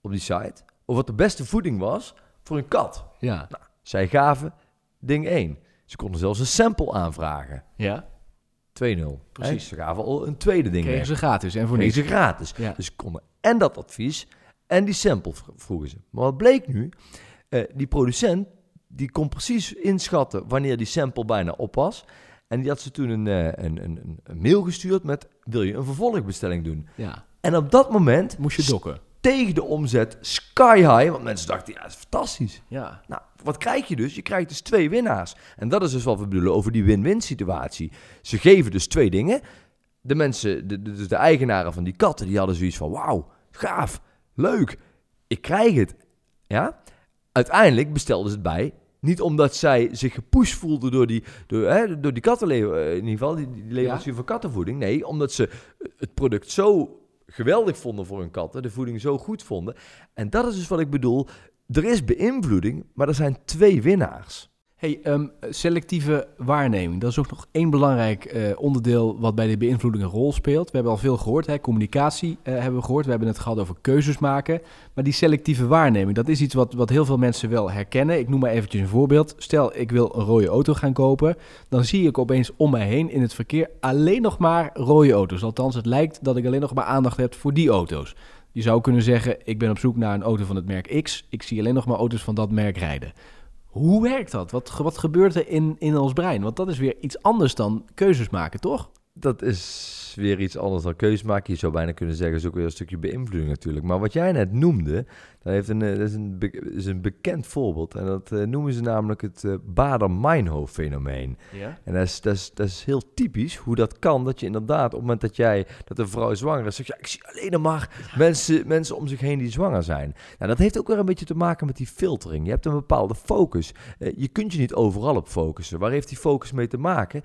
op 0.00 0.10
die 0.10 0.20
site 0.20 0.62
over 0.80 0.94
wat 0.94 1.06
de 1.06 1.12
beste 1.12 1.44
voeding 1.44 1.78
was 1.78 2.14
voor 2.42 2.56
een 2.56 2.68
kat. 2.68 3.04
Ja. 3.18 3.46
Nou, 3.48 3.62
zij 3.82 4.08
gaven 4.08 4.54
ding 4.98 5.26
1. 5.26 5.58
Ze 5.84 5.96
konden 5.96 6.20
zelfs 6.20 6.38
een 6.38 6.46
sample 6.46 6.92
aanvragen. 6.92 7.64
Ja. 7.76 8.08
2-0. 8.84 9.32
Precies. 9.32 9.68
Ze 9.68 9.74
gaven 9.74 10.04
al 10.04 10.26
een 10.26 10.36
tweede 10.36 10.70
ding 10.70 10.84
Kregen 10.84 11.06
ze 11.06 11.16
gratis 11.16 11.54
en 11.54 11.68
voor 11.68 11.78
niks. 11.78 11.94
ze 11.94 12.02
gratis. 12.02 12.54
Ja. 12.56 12.72
Dus 12.76 12.86
ze 12.86 12.92
konden 12.96 13.22
en 13.40 13.58
dat 13.58 13.78
advies 13.78 14.26
en 14.66 14.84
die 14.84 14.94
sample 14.94 15.32
vroegen 15.56 15.88
ze. 15.88 15.96
Maar 16.10 16.24
wat 16.24 16.36
bleek 16.36 16.68
nu? 16.68 16.88
Eh, 17.48 17.62
die 17.74 17.86
producent 17.86 18.46
die 18.88 19.10
kon 19.10 19.28
precies 19.28 19.72
inschatten 19.72 20.44
wanneer 20.48 20.76
die 20.76 20.86
sample 20.86 21.24
bijna 21.24 21.50
op 21.56 21.74
was. 21.74 22.04
En 22.48 22.60
die 22.60 22.68
had 22.68 22.80
ze 22.80 22.90
toen 22.90 23.08
een, 23.08 23.26
eh, 23.26 23.64
een, 23.64 23.84
een, 23.84 23.98
een- 24.04 24.18
een 24.22 24.40
mail 24.40 24.62
gestuurd 24.62 25.02
met... 25.04 25.28
wil 25.42 25.62
je 25.62 25.74
een 25.74 25.84
vervolgbestelling 25.84 26.64
doen? 26.64 26.86
Ja. 26.94 27.24
En 27.40 27.56
op 27.56 27.70
dat 27.70 27.90
moment 27.90 28.38
Moest 28.38 28.56
je 28.56 28.70
dokken. 28.70 28.98
Steeg 29.28 29.52
de 29.52 29.62
omzet 29.62 30.16
sky 30.20 30.76
high. 30.76 31.10
Want 31.10 31.22
mensen 31.22 31.48
dachten, 31.48 31.72
ja, 31.72 31.80
dat 31.80 31.90
is 31.90 31.96
fantastisch. 31.96 32.62
Ja. 32.68 33.00
Nou, 33.06 33.22
wat 33.42 33.56
krijg 33.56 33.88
je 33.88 33.96
dus? 33.96 34.14
Je 34.14 34.22
krijgt 34.22 34.48
dus 34.48 34.60
twee 34.60 34.90
winnaars. 34.90 35.34
En 35.56 35.68
dat 35.68 35.82
is 35.82 35.92
dus 35.92 36.04
wat 36.04 36.18
we 36.18 36.24
bedoelen 36.24 36.54
over 36.54 36.72
die 36.72 36.84
win-win 36.84 37.20
situatie. 37.20 37.92
Ze 38.22 38.38
geven 38.38 38.70
dus 38.70 38.86
twee 38.86 39.10
dingen. 39.10 39.40
De 40.00 40.14
mensen, 40.14 40.68
de, 40.68 40.82
de, 40.82 40.92
dus 40.92 41.08
de 41.08 41.16
eigenaren 41.16 41.72
van 41.72 41.84
die 41.84 41.96
katten, 41.96 42.26
die 42.26 42.38
hadden 42.38 42.56
zoiets 42.56 42.76
van... 42.76 42.90
Wauw, 42.90 43.30
gaaf, 43.50 44.00
leuk, 44.34 44.78
ik 45.26 45.42
krijg 45.42 45.74
het. 45.74 45.94
Ja? 46.46 46.78
Uiteindelijk 47.32 47.92
bestelden 47.92 48.28
ze 48.28 48.34
het 48.34 48.42
bij. 48.44 48.74
Niet 49.00 49.20
omdat 49.20 49.56
zij 49.56 49.88
zich 49.92 50.14
gepusht 50.14 50.58
voelden 50.58 50.90
door 50.90 51.06
die, 51.06 51.24
door, 51.46 51.70
hè, 51.70 52.00
door 52.00 52.12
die 52.12 52.22
kattenlever, 52.22 52.86
in 52.86 52.94
ieder 52.94 53.10
geval, 53.10 53.34
die, 53.34 53.50
die 53.50 53.72
leverancier 53.72 54.14
van 54.14 54.24
kattenvoeding. 54.24 54.78
Nee, 54.78 55.06
omdat 55.06 55.32
ze 55.32 55.48
het 55.96 56.14
product 56.14 56.50
zo 56.50 56.98
geweldig 57.30 57.78
vonden 57.78 58.06
voor 58.06 58.20
hun 58.20 58.30
katten, 58.30 58.62
de 58.62 58.70
voeding 58.70 59.00
zo 59.00 59.18
goed 59.18 59.42
vonden. 59.42 59.74
En 60.14 60.30
dat 60.30 60.46
is 60.46 60.54
dus 60.54 60.68
wat 60.68 60.80
ik 60.80 60.90
bedoel. 60.90 61.26
Er 61.66 61.84
is 61.84 62.04
beïnvloeding, 62.04 62.86
maar 62.94 63.08
er 63.08 63.14
zijn 63.14 63.38
twee 63.44 63.82
winnaars. 63.82 64.47
Hey, 64.78 65.00
ehm, 65.02 65.26
selectieve 65.50 66.28
waarneming. 66.36 67.00
Dat 67.00 67.10
is 67.10 67.18
ook 67.18 67.30
nog 67.30 67.46
één 67.50 67.70
belangrijk 67.70 68.24
eh, 68.24 68.42
onderdeel 68.56 69.20
wat 69.20 69.34
bij 69.34 69.46
de 69.46 69.56
beïnvloeding 69.56 70.04
een 70.04 70.10
rol 70.10 70.32
speelt. 70.32 70.70
We 70.70 70.74
hebben 70.74 70.92
al 70.92 70.98
veel 70.98 71.16
gehoord, 71.16 71.46
hè? 71.46 71.60
communicatie 71.60 72.38
eh, 72.42 72.54
hebben 72.54 72.74
we 72.74 72.84
gehoord. 72.84 73.04
We 73.04 73.10
hebben 73.10 73.28
het 73.28 73.38
gehad 73.38 73.58
over 73.58 73.74
keuzes 73.80 74.18
maken. 74.18 74.60
Maar 74.94 75.04
die 75.04 75.12
selectieve 75.12 75.66
waarneming, 75.66 76.16
dat 76.16 76.28
is 76.28 76.40
iets 76.40 76.54
wat, 76.54 76.74
wat 76.74 76.88
heel 76.88 77.04
veel 77.04 77.16
mensen 77.16 77.50
wel 77.50 77.70
herkennen. 77.70 78.18
Ik 78.18 78.28
noem 78.28 78.40
maar 78.40 78.50
eventjes 78.50 78.80
een 78.82 78.88
voorbeeld. 78.88 79.34
Stel, 79.38 79.76
ik 79.76 79.90
wil 79.90 80.14
een 80.14 80.24
rode 80.24 80.48
auto 80.48 80.74
gaan 80.74 80.92
kopen. 80.92 81.36
Dan 81.68 81.84
zie 81.84 82.06
ik 82.06 82.18
opeens 82.18 82.50
om 82.56 82.70
mij 82.70 82.86
heen 82.86 83.10
in 83.10 83.22
het 83.22 83.34
verkeer 83.34 83.70
alleen 83.80 84.22
nog 84.22 84.38
maar 84.38 84.70
rode 84.74 85.12
auto's. 85.12 85.42
Althans, 85.42 85.74
het 85.74 85.86
lijkt 85.86 86.24
dat 86.24 86.36
ik 86.36 86.46
alleen 86.46 86.60
nog 86.60 86.74
maar 86.74 86.84
aandacht 86.84 87.16
heb 87.16 87.34
voor 87.34 87.54
die 87.54 87.68
auto's. 87.68 88.14
Je 88.52 88.62
zou 88.62 88.80
kunnen 88.80 89.02
zeggen, 89.02 89.36
ik 89.44 89.58
ben 89.58 89.70
op 89.70 89.78
zoek 89.78 89.96
naar 89.96 90.14
een 90.14 90.22
auto 90.22 90.44
van 90.44 90.56
het 90.56 90.66
merk 90.66 91.02
X. 91.02 91.26
Ik 91.28 91.42
zie 91.42 91.58
alleen 91.58 91.74
nog 91.74 91.86
maar 91.86 91.98
auto's 91.98 92.22
van 92.22 92.34
dat 92.34 92.50
merk 92.50 92.76
rijden. 92.76 93.12
Hoe 93.68 94.02
werkt 94.02 94.30
dat? 94.30 94.50
Wat, 94.50 94.76
wat 94.76 94.98
gebeurt 94.98 95.34
er 95.34 95.48
in, 95.48 95.76
in 95.78 95.96
ons 95.96 96.12
brein? 96.12 96.42
Want 96.42 96.56
dat 96.56 96.68
is 96.68 96.78
weer 96.78 96.96
iets 97.00 97.22
anders 97.22 97.54
dan 97.54 97.84
keuzes 97.94 98.28
maken, 98.28 98.60
toch? 98.60 98.90
Dat 99.12 99.42
is 99.42 100.07
weer 100.18 100.40
iets 100.40 100.56
anders 100.56 100.82
dan 100.82 100.96
keus 100.96 101.22
maken. 101.22 101.52
Je 101.52 101.58
zou 101.58 101.72
bijna 101.72 101.92
kunnen 101.92 102.14
zeggen, 102.14 102.36
is 102.36 102.46
ook 102.46 102.54
weer 102.54 102.64
een 102.64 102.70
stukje 102.70 102.98
beïnvloeding 102.98 103.50
natuurlijk. 103.50 103.86
Maar 103.86 103.98
wat 103.98 104.12
jij 104.12 104.32
net 104.32 104.52
noemde, 104.52 105.06
dat, 105.42 105.52
heeft 105.52 105.68
een, 105.68 105.82
eh, 105.82 105.98
dat 105.98 106.08
is, 106.08 106.14
een 106.14 106.38
is 106.72 106.86
een 106.86 107.00
bekend 107.00 107.46
voorbeeld. 107.46 107.94
En 107.94 108.04
dat 108.04 108.32
eh, 108.32 108.42
noemen 108.42 108.72
ze 108.72 108.80
namelijk 108.80 109.20
het 109.20 109.44
eh 109.44 109.54
Bader-Meinhof-fenomeen. 109.64 111.36
Ja. 111.52 111.78
En 111.84 111.92
dat 111.92 112.02
is, 112.02 112.20
dat, 112.20 112.34
is, 112.34 112.50
dat 112.54 112.66
is 112.66 112.84
heel 112.84 113.02
typisch 113.14 113.56
hoe 113.56 113.74
dat 113.74 113.98
kan. 113.98 114.24
Dat 114.24 114.40
je 114.40 114.46
inderdaad, 114.46 114.86
op 114.86 114.92
het 114.92 115.00
moment 115.00 115.20
dat 115.20 115.36
jij, 115.36 115.66
dat 115.84 115.98
een 115.98 116.08
vrouw 116.08 116.34
zwanger 116.34 116.66
is, 116.66 116.76
zegt, 116.76 116.88
ja, 116.88 116.98
ik 116.98 117.06
zie 117.06 117.20
alleen 117.26 117.60
maar 117.60 118.12
mensen, 118.16 118.66
mensen 118.66 118.96
om 118.96 119.06
zich 119.06 119.20
heen 119.20 119.38
die 119.38 119.50
zwanger 119.50 119.82
zijn. 119.82 120.14
Nou, 120.38 120.50
dat 120.50 120.58
heeft 120.58 120.78
ook 120.78 120.88
weer 120.88 120.98
een 120.98 121.04
beetje 121.04 121.24
te 121.24 121.34
maken 121.34 121.66
met 121.66 121.76
die 121.76 121.86
filtering. 121.86 122.44
Je 122.44 122.50
hebt 122.50 122.66
een 122.66 122.72
bepaalde 122.72 123.14
focus. 123.14 123.74
Je 123.98 124.28
kunt 124.28 124.52
je 124.52 124.58
niet 124.58 124.74
overal 124.74 125.16
op 125.16 125.28
focussen. 125.28 125.78
Waar 125.78 125.90
heeft 125.90 126.08
die 126.08 126.18
focus 126.18 126.52
mee 126.52 126.66
te 126.66 126.78
maken? 126.78 127.22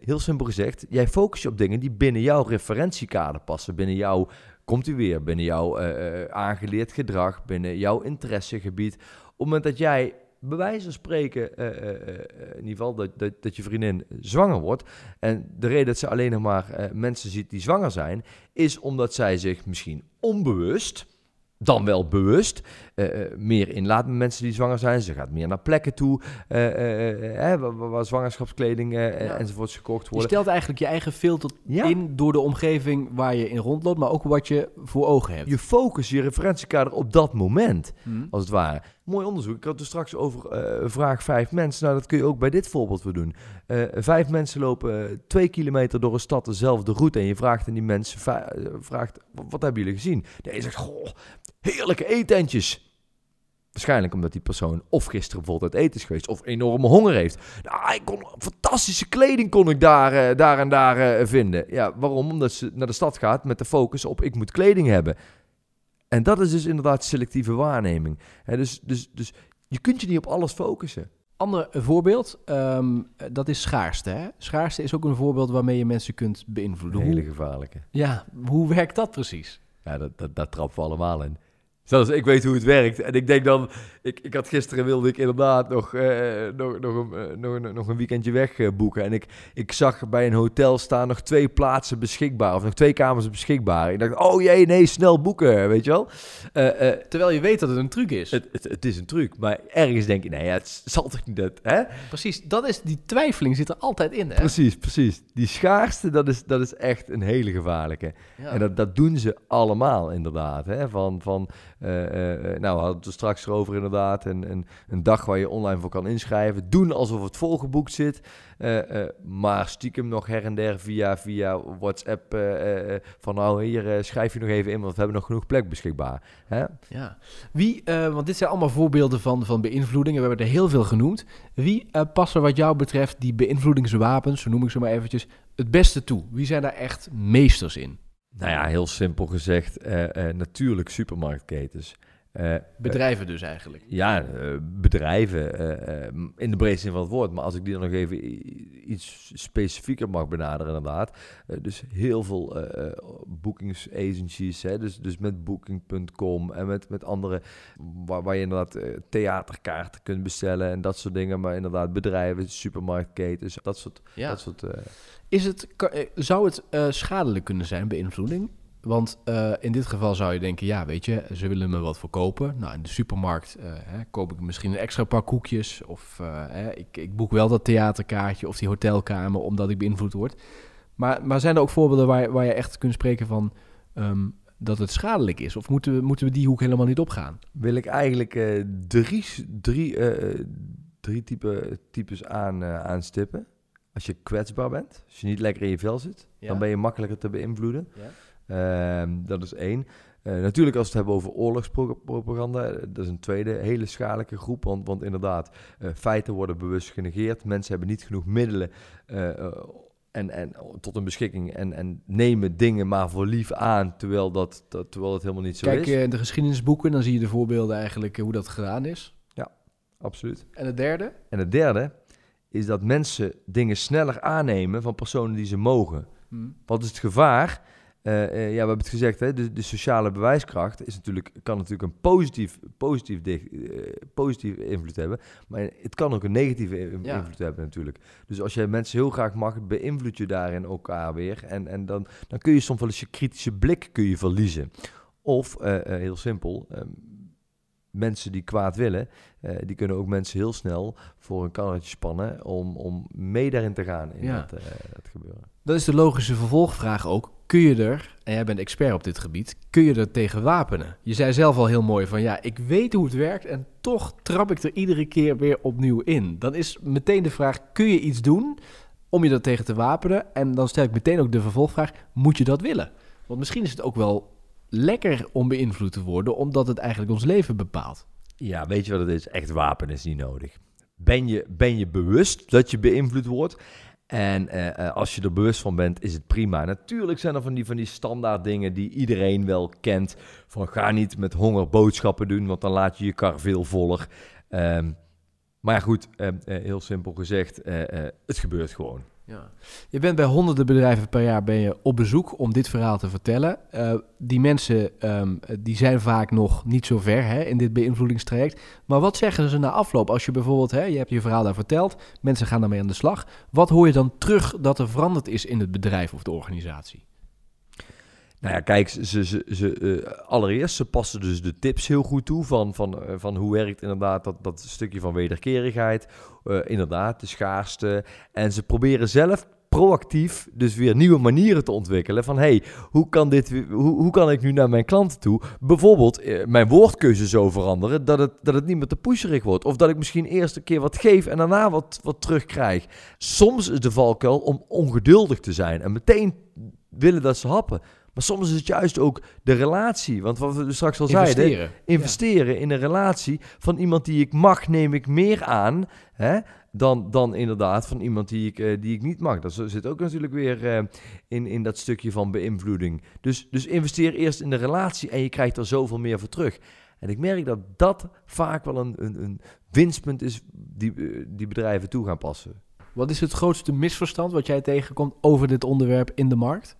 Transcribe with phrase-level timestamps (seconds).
[0.00, 4.28] Heel simpel gezegd, jij focust je op dingen die binnen jouw referentiekader passen, binnen jouw,
[4.64, 8.94] komt u weer, binnen jouw eh, eh, aangeleerd gedrag, binnen jouw interessegebied.
[8.94, 11.66] Op het moment dat jij bij wijze van spreken, eh,
[12.56, 13.10] in ieder geval dat,
[13.40, 14.82] dat, je vriendin zwanger wordt.
[15.18, 19.14] En de reden dat ze alleen nog maar mensen ziet die zwanger zijn, is omdat
[19.14, 21.06] zij zich misschien onbewust,
[21.62, 22.62] dan wel bewust,
[22.94, 25.00] eh, eh, meer inlaat met mensen die zwanger zijn.
[25.02, 29.08] Ze gaat meer naar plekken toe eh, eh, eh, waar, waar- zwangerschapskleding Ja.
[29.10, 30.28] enzovoorts gekocht Je worden.
[30.30, 31.84] stelt eigenlijk je eigen filter Ja.
[31.84, 35.48] in door de omgeving waar je in rondloopt, maar ook wat je voor ogen hebt.
[35.48, 37.92] Je focus, je referentiekader op dat moment.
[38.02, 38.10] Hm.
[38.30, 38.82] als het ware.
[39.04, 39.56] Mooi onderzoek.
[39.56, 40.40] Ik had er straks over
[40.90, 41.84] vraag vijf mensen.
[41.84, 43.34] Nou, dat kun je ook bij dit voorbeeld weer doen.
[43.94, 47.18] Vijf mensen lopen twee kilometer door een stad dezelfde route.
[47.18, 48.20] En je vraagt aan die mensen,
[48.80, 50.24] vraagt, "Wat- wat hebben jullie gezien?
[50.40, 51.06] De een zegt, goh,
[51.62, 52.92] heerlijke eetentjes.
[53.72, 56.28] Waarschijnlijk omdat die persoon of gisteren bijvoorbeeld uit eten is geweest...
[56.28, 57.38] of enorme honger heeft.
[57.62, 61.64] Nou, ik kon, fantastische kleding kon ik daar, eh, daar en daar eh, vinden.
[61.68, 62.30] Ja, waarom?
[62.30, 65.16] Omdat ze naar de stad gaat met de focus op ik moet kleding hebben.
[66.08, 68.18] En dat is dus inderdaad selectieve waarneming.
[68.44, 69.32] Dus, dus, dus
[69.68, 71.10] je kunt je niet op alles focussen.
[71.36, 73.00] Ander voorbeeld, ehm,
[73.32, 74.10] dat is schaarste.
[74.10, 74.28] Hè?
[74.38, 77.00] Schaarste is ook een voorbeeld waarmee je mensen kunt beïnvloeden.
[77.00, 77.80] Een hele gevaarlijke.
[77.90, 79.60] ja, hoe werkt dat precies?
[79.84, 81.36] Ja, dat, dat, dat trappen we allemaal in.
[81.84, 83.00] Zelfs ik weet hoe het werkt.
[83.00, 83.70] En ik denk dan...
[84.02, 87.74] Ik, ik had gisteren wilde ik inderdaad nog, eh, nog, nog, een, eh, nog, een,
[87.74, 89.04] nog een weekendje weg eh, boeken.
[89.04, 92.54] En ik, ik zag bij een hotel staan nog twee plaatsen beschikbaar.
[92.54, 93.92] Of nog twee kamers beschikbaar.
[93.92, 96.08] Ik dacht, oh jee, nee, snel boeken, weet je wel.
[97.08, 98.30] Terwijl je weet dat het een truc is.
[98.30, 99.38] het, het, het is een truc.
[99.38, 101.52] Maar ergens denk je, nee, het zal toch niet dat...
[101.62, 101.82] Hè?
[102.08, 104.30] Precies, dat is, die twijfeling zit er altijd in.
[104.30, 104.34] Hè?
[104.34, 105.22] Precies, precies.
[105.34, 108.12] Die schaarste, dat is, dat is echt een hele gevaarlijke.
[108.36, 108.50] Ja.
[108.50, 110.66] En dat, dat doen ze allemaal inderdaad.
[110.66, 110.88] Hè?
[110.88, 111.48] Van, van,
[111.82, 114.26] nou, we hadden het er straks erover inderdaad.
[114.26, 116.70] En, en een dag waar je online voor kan inschrijven.
[116.70, 118.20] Doen alsof het volgeboekt zit.
[118.62, 123.64] Eh, eh, maar stiekem nog her en der via, via WhatsApp eh, eh, van nou
[123.64, 126.22] hier eh, schrijf je nog even in, want we hebben nog genoeg plek beschikbaar.
[126.46, 126.64] Hè?
[126.88, 127.18] Ja.
[127.52, 130.22] Wie, eh, want dit zijn allemaal voorbeelden van, van beïnvloedingen.
[130.22, 131.24] We hebben er heel veel genoemd.
[131.54, 136.04] Wie passen wat jou betreft die beïnvloedingswapens, zo noem ik ze maar eventjes, het beste
[136.04, 136.24] toe?
[136.30, 137.98] Wie zijn daar echt meesters in?
[138.38, 141.96] Nou ja, heel simpel gezegd, eh, eh, natuurlijk supermarktketens.
[142.32, 143.84] Uh, bedrijven dus eigenlijk?
[143.86, 147.32] Ja, uh, bedrijven uh, in de breedste zin van het woord.
[147.32, 151.16] Maar als ik die dan nog even iets specifieker mag benaderen inderdaad.
[151.60, 152.68] dus heel veel
[153.26, 157.42] boekingsagencies, hè, dus, dus met booking.com en met, met andere...
[158.06, 161.40] Waar, waar je inderdaad theaterkaarten kunt bestellen en dat soort dingen.
[161.40, 164.02] Maar inderdaad bedrijven, supermarktketens, dat soort...
[164.14, 164.28] Ja.
[164.28, 164.62] Dat soort
[165.28, 165.68] Is het,
[166.14, 168.50] zou het schadelijk kunnen zijn, beïnvloeding?
[168.82, 171.98] Want uh, in dit geval zou je denken, ja, weet je, ze willen me wat
[171.98, 172.54] verkopen.
[172.58, 175.82] Nou, in de supermarkt uh, hè, koop ik misschien een extra paar koekjes.
[175.84, 180.12] Of uh, hè, ik, ik, boek wel dat theaterkaartje of die hotelkamer omdat ik beïnvloed
[180.12, 180.42] word.
[180.94, 183.52] Maar, maar zijn er ook voorbeelden waar, waar je echt kunt spreken van
[183.94, 185.56] um, dat het schadelijk is?
[185.56, 187.38] Of moeten we, moeten we die hoek helemaal niet opgaan?
[187.52, 189.24] Wil ik eigenlijk drie,
[189.60, 189.98] drie,
[191.00, 193.46] drie type, types aan, aanstippen.
[193.94, 196.48] Als je kwetsbaar bent, als je niet lekker in je vel zit, ja.
[196.48, 197.88] dan ben je makkelijker te beïnvloeden.
[197.94, 198.10] Ja.
[198.46, 199.86] Uh, dat is één.
[200.22, 204.64] Uh, natuurlijk als we het hebben over oorlogspropaganda, dat is een tweede hele schadelijke groep.
[204.64, 207.44] Want, want inderdaad, uh, feiten worden bewust genegeerd.
[207.44, 208.70] Mensen hebben niet genoeg middelen
[210.12, 214.64] en, en, tot hun beschikking en, en nemen dingen maar voor lief aan, terwijl dat,
[214.68, 215.86] dat, terwijl het helemaal niet zo Kijk, is.
[215.86, 219.16] Kijk in de geschiedenisboeken, dan zie je de voorbeelden eigenlijk hoe dat gedaan is.
[219.28, 219.50] Ja,
[219.98, 220.46] absoluut.
[220.52, 221.12] En het derde?
[221.28, 221.92] En het derde
[222.48, 226.06] is dat mensen dingen sneller aannemen van personen die ze mogen.
[226.28, 226.56] Hmm.
[226.66, 227.62] Wat is het gevaar?
[228.02, 231.56] Uh, uh, ja, we hebben het gezegd, hè, de, de, sociale bewijskracht is natuurlijk, kan
[231.56, 235.18] natuurlijk een positief, positief, uh, positieve invloed hebben,
[235.48, 237.16] maar het kan ook een negatieve ja.
[237.16, 237.98] invloed hebben natuurlijk.
[238.26, 242.06] Dus als je mensen heel graag mag, beïnvloed je daarin elkaar weer en, en dan,
[242.28, 244.72] dan kun je soms wel eens je kritische blik kun je verliezen.
[245.22, 246.94] Of, heel simpel, um,
[247.92, 249.08] mensen die kwaad willen,
[249.40, 253.74] uh, die kunnen ook mensen heel snel voor een kannetje spannen om, om mee daarin
[253.74, 254.40] te gaan in Ja.
[254.40, 255.51] dat, uh, dat gebeuren.
[255.64, 257.30] Dat is de logische vervolgvraag ook.
[257.46, 260.96] Kun je er, en jij bent expert op dit gebied, kun je er tegen wapenen?
[261.02, 264.14] Je zei zelf al heel mooi van ja, ik weet hoe het werkt en toch
[264.22, 266.38] trap ik er iedere keer weer opnieuw in.
[266.38, 268.58] Dan is meteen de vraag, kun je iets doen
[269.08, 270.34] om je er tegen te wapenen?
[270.34, 272.90] En dan stel ik meteen ook de vervolgvraag, moet je dat willen?
[273.26, 274.36] Want misschien is het ook wel
[274.68, 278.06] lekker om beïnvloed te worden, omdat het eigenlijk ons leven bepaalt.
[278.36, 279.28] Ja, weet je wat het is?
[279.28, 280.56] Echt wapen is niet nodig.
[280.96, 283.56] Ben je, ben je bewust dat je beïnvloed wordt?
[284.12, 286.64] En uh, als je er bewust van bent, is het prima.
[286.64, 290.16] Natuurlijk zijn er van die, van die standaard dingen die iedereen wel kent.
[290.46, 294.08] Van ga niet met honger boodschappen doen, want dan laat je je kar veel voller.
[294.48, 294.96] Um,
[295.60, 297.60] maar goed, uh, heel simpel gezegd,
[298.26, 299.11] het gebeurt gewoon.
[299.24, 299.50] Ja.
[299.88, 303.08] Je bent bij honderden bedrijven per jaar ben je op bezoek om dit verhaal te
[303.08, 303.58] vertellen.
[303.74, 308.60] Uh, die mensen um, die zijn vaak nog niet zo ver hè, in dit beïnvloedingstraject.
[308.84, 310.10] Maar wat zeggen ze na afloop?
[310.10, 312.92] Als je bijvoorbeeld, hè, je hebt je verhaal daar verteld, mensen gaan daarmee aan de
[312.92, 313.26] slag.
[313.50, 317.04] Wat hoor je dan terug dat er veranderd is in het bedrijf of de organisatie?
[318.42, 322.44] Nou ja, kijk, ze, ze, ze, uh, allereerst, passen dus de tips heel goed toe
[322.44, 326.08] van, van, uh, van hoe werkt inderdaad dat, dat stukje van wederkerigheid,
[326.44, 328.04] uh, inderdaad de schaarste.
[328.32, 333.28] En ze proberen zelf proactief dus weer nieuwe manieren te ontwikkelen van hey, hoe kan,
[333.28, 338.04] dit, hoe, hoe kan ik nu naar mijn klanten toe bijvoorbeeld mijn woordkeuze zo veranderen
[338.04, 339.64] dat het, dat het niet meer te pusherig wordt.
[339.64, 342.86] Of dat ik misschien eerst een keer wat geef en daarna wat, wat terugkrijg.
[343.18, 346.34] Soms is de valkuil om ongeduldig te zijn en meteen
[346.88, 347.80] willen dat ze happen.
[348.12, 350.22] Maar soms is het juist ook de relatie.
[350.22, 351.50] Want wat we dus straks al investeren.
[351.50, 352.60] zeiden, investeren ja.
[352.60, 355.84] in een relatie van iemand die ik mag, neem ik meer aan.
[356.12, 356.38] Hè,
[356.72, 359.38] dan, dan inderdaad van iemand die ik, uh, die ik niet mag.
[359.38, 360.84] Dat zit ook natuurlijk weer uh,
[361.28, 363.02] in, in dat stukje van beïnvloeding.
[363.20, 366.58] Dus, dus investeer eerst in de relatie en je krijgt er zoveel meer voor terug.
[366.98, 371.46] En ik merk dat dat vaak wel een, een, een winstpunt is die, uh, die
[371.46, 372.62] bedrijven toe gaan passen.
[372.92, 376.76] Wat is het grootste misverstand wat jij tegenkomt over dit onderwerp in de markt?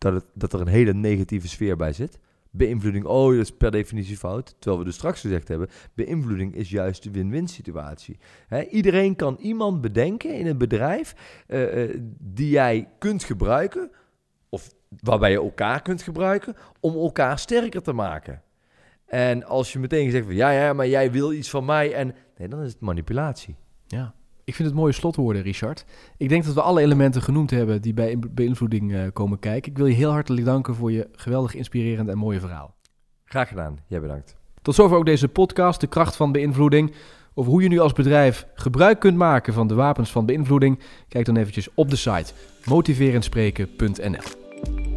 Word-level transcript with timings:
Dat, 0.00 0.30
dat 0.34 0.52
er 0.52 0.60
een 0.60 0.66
hele 0.66 0.94
negatieve 0.94 1.48
sfeer 1.48 1.76
bij 1.76 1.92
zit. 1.92 2.18
Beïnvloeding, 2.50 3.04
oh, 3.04 3.30
dat 3.30 3.40
is 3.40 3.52
per 3.52 3.70
definitie 3.70 4.16
fout. 4.16 4.54
Terwijl 4.58 4.78
we 4.78 4.84
dus 4.84 4.94
straks 4.94 5.20
gezegd 5.20 5.48
hebben, 5.48 5.68
beïnvloeding 5.94 6.54
is 6.54 6.70
juist 6.70 7.02
de 7.02 7.10
win-win 7.10 7.48
situatie. 7.48 8.18
Iedereen 8.70 9.16
kan 9.16 9.36
iemand 9.40 9.80
bedenken 9.80 10.34
in 10.34 10.46
een 10.46 10.58
bedrijf 10.58 11.14
uh, 11.48 11.88
uh, 11.88 12.00
die 12.18 12.50
jij 12.50 12.88
kunt 12.98 13.24
gebruiken, 13.24 13.90
of 14.48 14.74
waarbij 15.00 15.30
je 15.30 15.36
elkaar 15.36 15.82
kunt 15.82 16.02
gebruiken, 16.02 16.56
om 16.80 16.94
elkaar 16.94 17.38
sterker 17.38 17.82
te 17.82 17.92
maken. 17.92 18.42
En 19.06 19.44
als 19.44 19.72
je 19.72 19.78
meteen 19.78 20.10
zegt 20.10 20.24
van, 20.24 20.34
ja, 20.34 20.50
ja, 20.50 20.72
maar 20.72 20.88
jij 20.88 21.12
wil 21.12 21.32
iets 21.32 21.50
van 21.50 21.64
mij, 21.64 21.94
en 21.94 22.14
nee, 22.36 22.48
dan 22.48 22.62
is 22.62 22.72
het 22.72 22.80
manipulatie. 22.80 23.56
Ja. 23.86 24.14
Ik 24.50 24.56
vind 24.56 24.68
het 24.68 24.76
mooie 24.76 24.92
slotwoorden, 24.92 25.42
Richard. 25.42 25.84
Ik 26.16 26.28
denk 26.28 26.44
dat 26.44 26.54
we 26.54 26.62
alle 26.62 26.80
elementen 26.80 27.22
genoemd 27.22 27.50
hebben 27.50 27.82
die 27.82 27.94
bij 27.94 28.18
beïnvloeding 28.30 28.92
uh, 28.92 29.02
komen 29.12 29.38
kijken. 29.38 29.70
Ik 29.70 29.78
wil 29.78 29.86
je 29.86 29.94
heel 29.94 30.10
hartelijk 30.10 30.46
danken 30.46 30.74
voor 30.74 30.92
je 30.92 31.08
geweldig 31.12 31.54
inspirerend 31.54 32.08
en 32.08 32.18
mooie 32.18 32.40
verhaal. 32.40 32.74
Graag 33.24 33.48
gedaan. 33.48 33.78
Jij 33.86 34.00
bedankt. 34.00 34.36
Tot 34.62 34.74
zover 34.74 34.96
ook 34.96 35.04
deze 35.04 35.28
podcast, 35.28 35.80
De 35.80 35.86
Kracht 35.86 36.16
van 36.16 36.32
Beïnvloeding. 36.32 36.92
Over 37.34 37.52
hoe 37.52 37.62
je 37.62 37.68
nu 37.68 37.78
als 37.78 37.92
bedrijf 37.92 38.46
gebruik 38.54 39.00
kunt 39.00 39.16
maken 39.16 39.52
van 39.52 39.66
de 39.66 39.74
wapens 39.74 40.10
van 40.10 40.26
beïnvloeding. 40.26 40.80
Kijk 41.08 41.26
dan 41.26 41.36
eventjes 41.36 41.68
op 41.74 41.90
de 41.90 41.96
site 41.96 42.32
motiverendspreken.nl. 42.64 44.89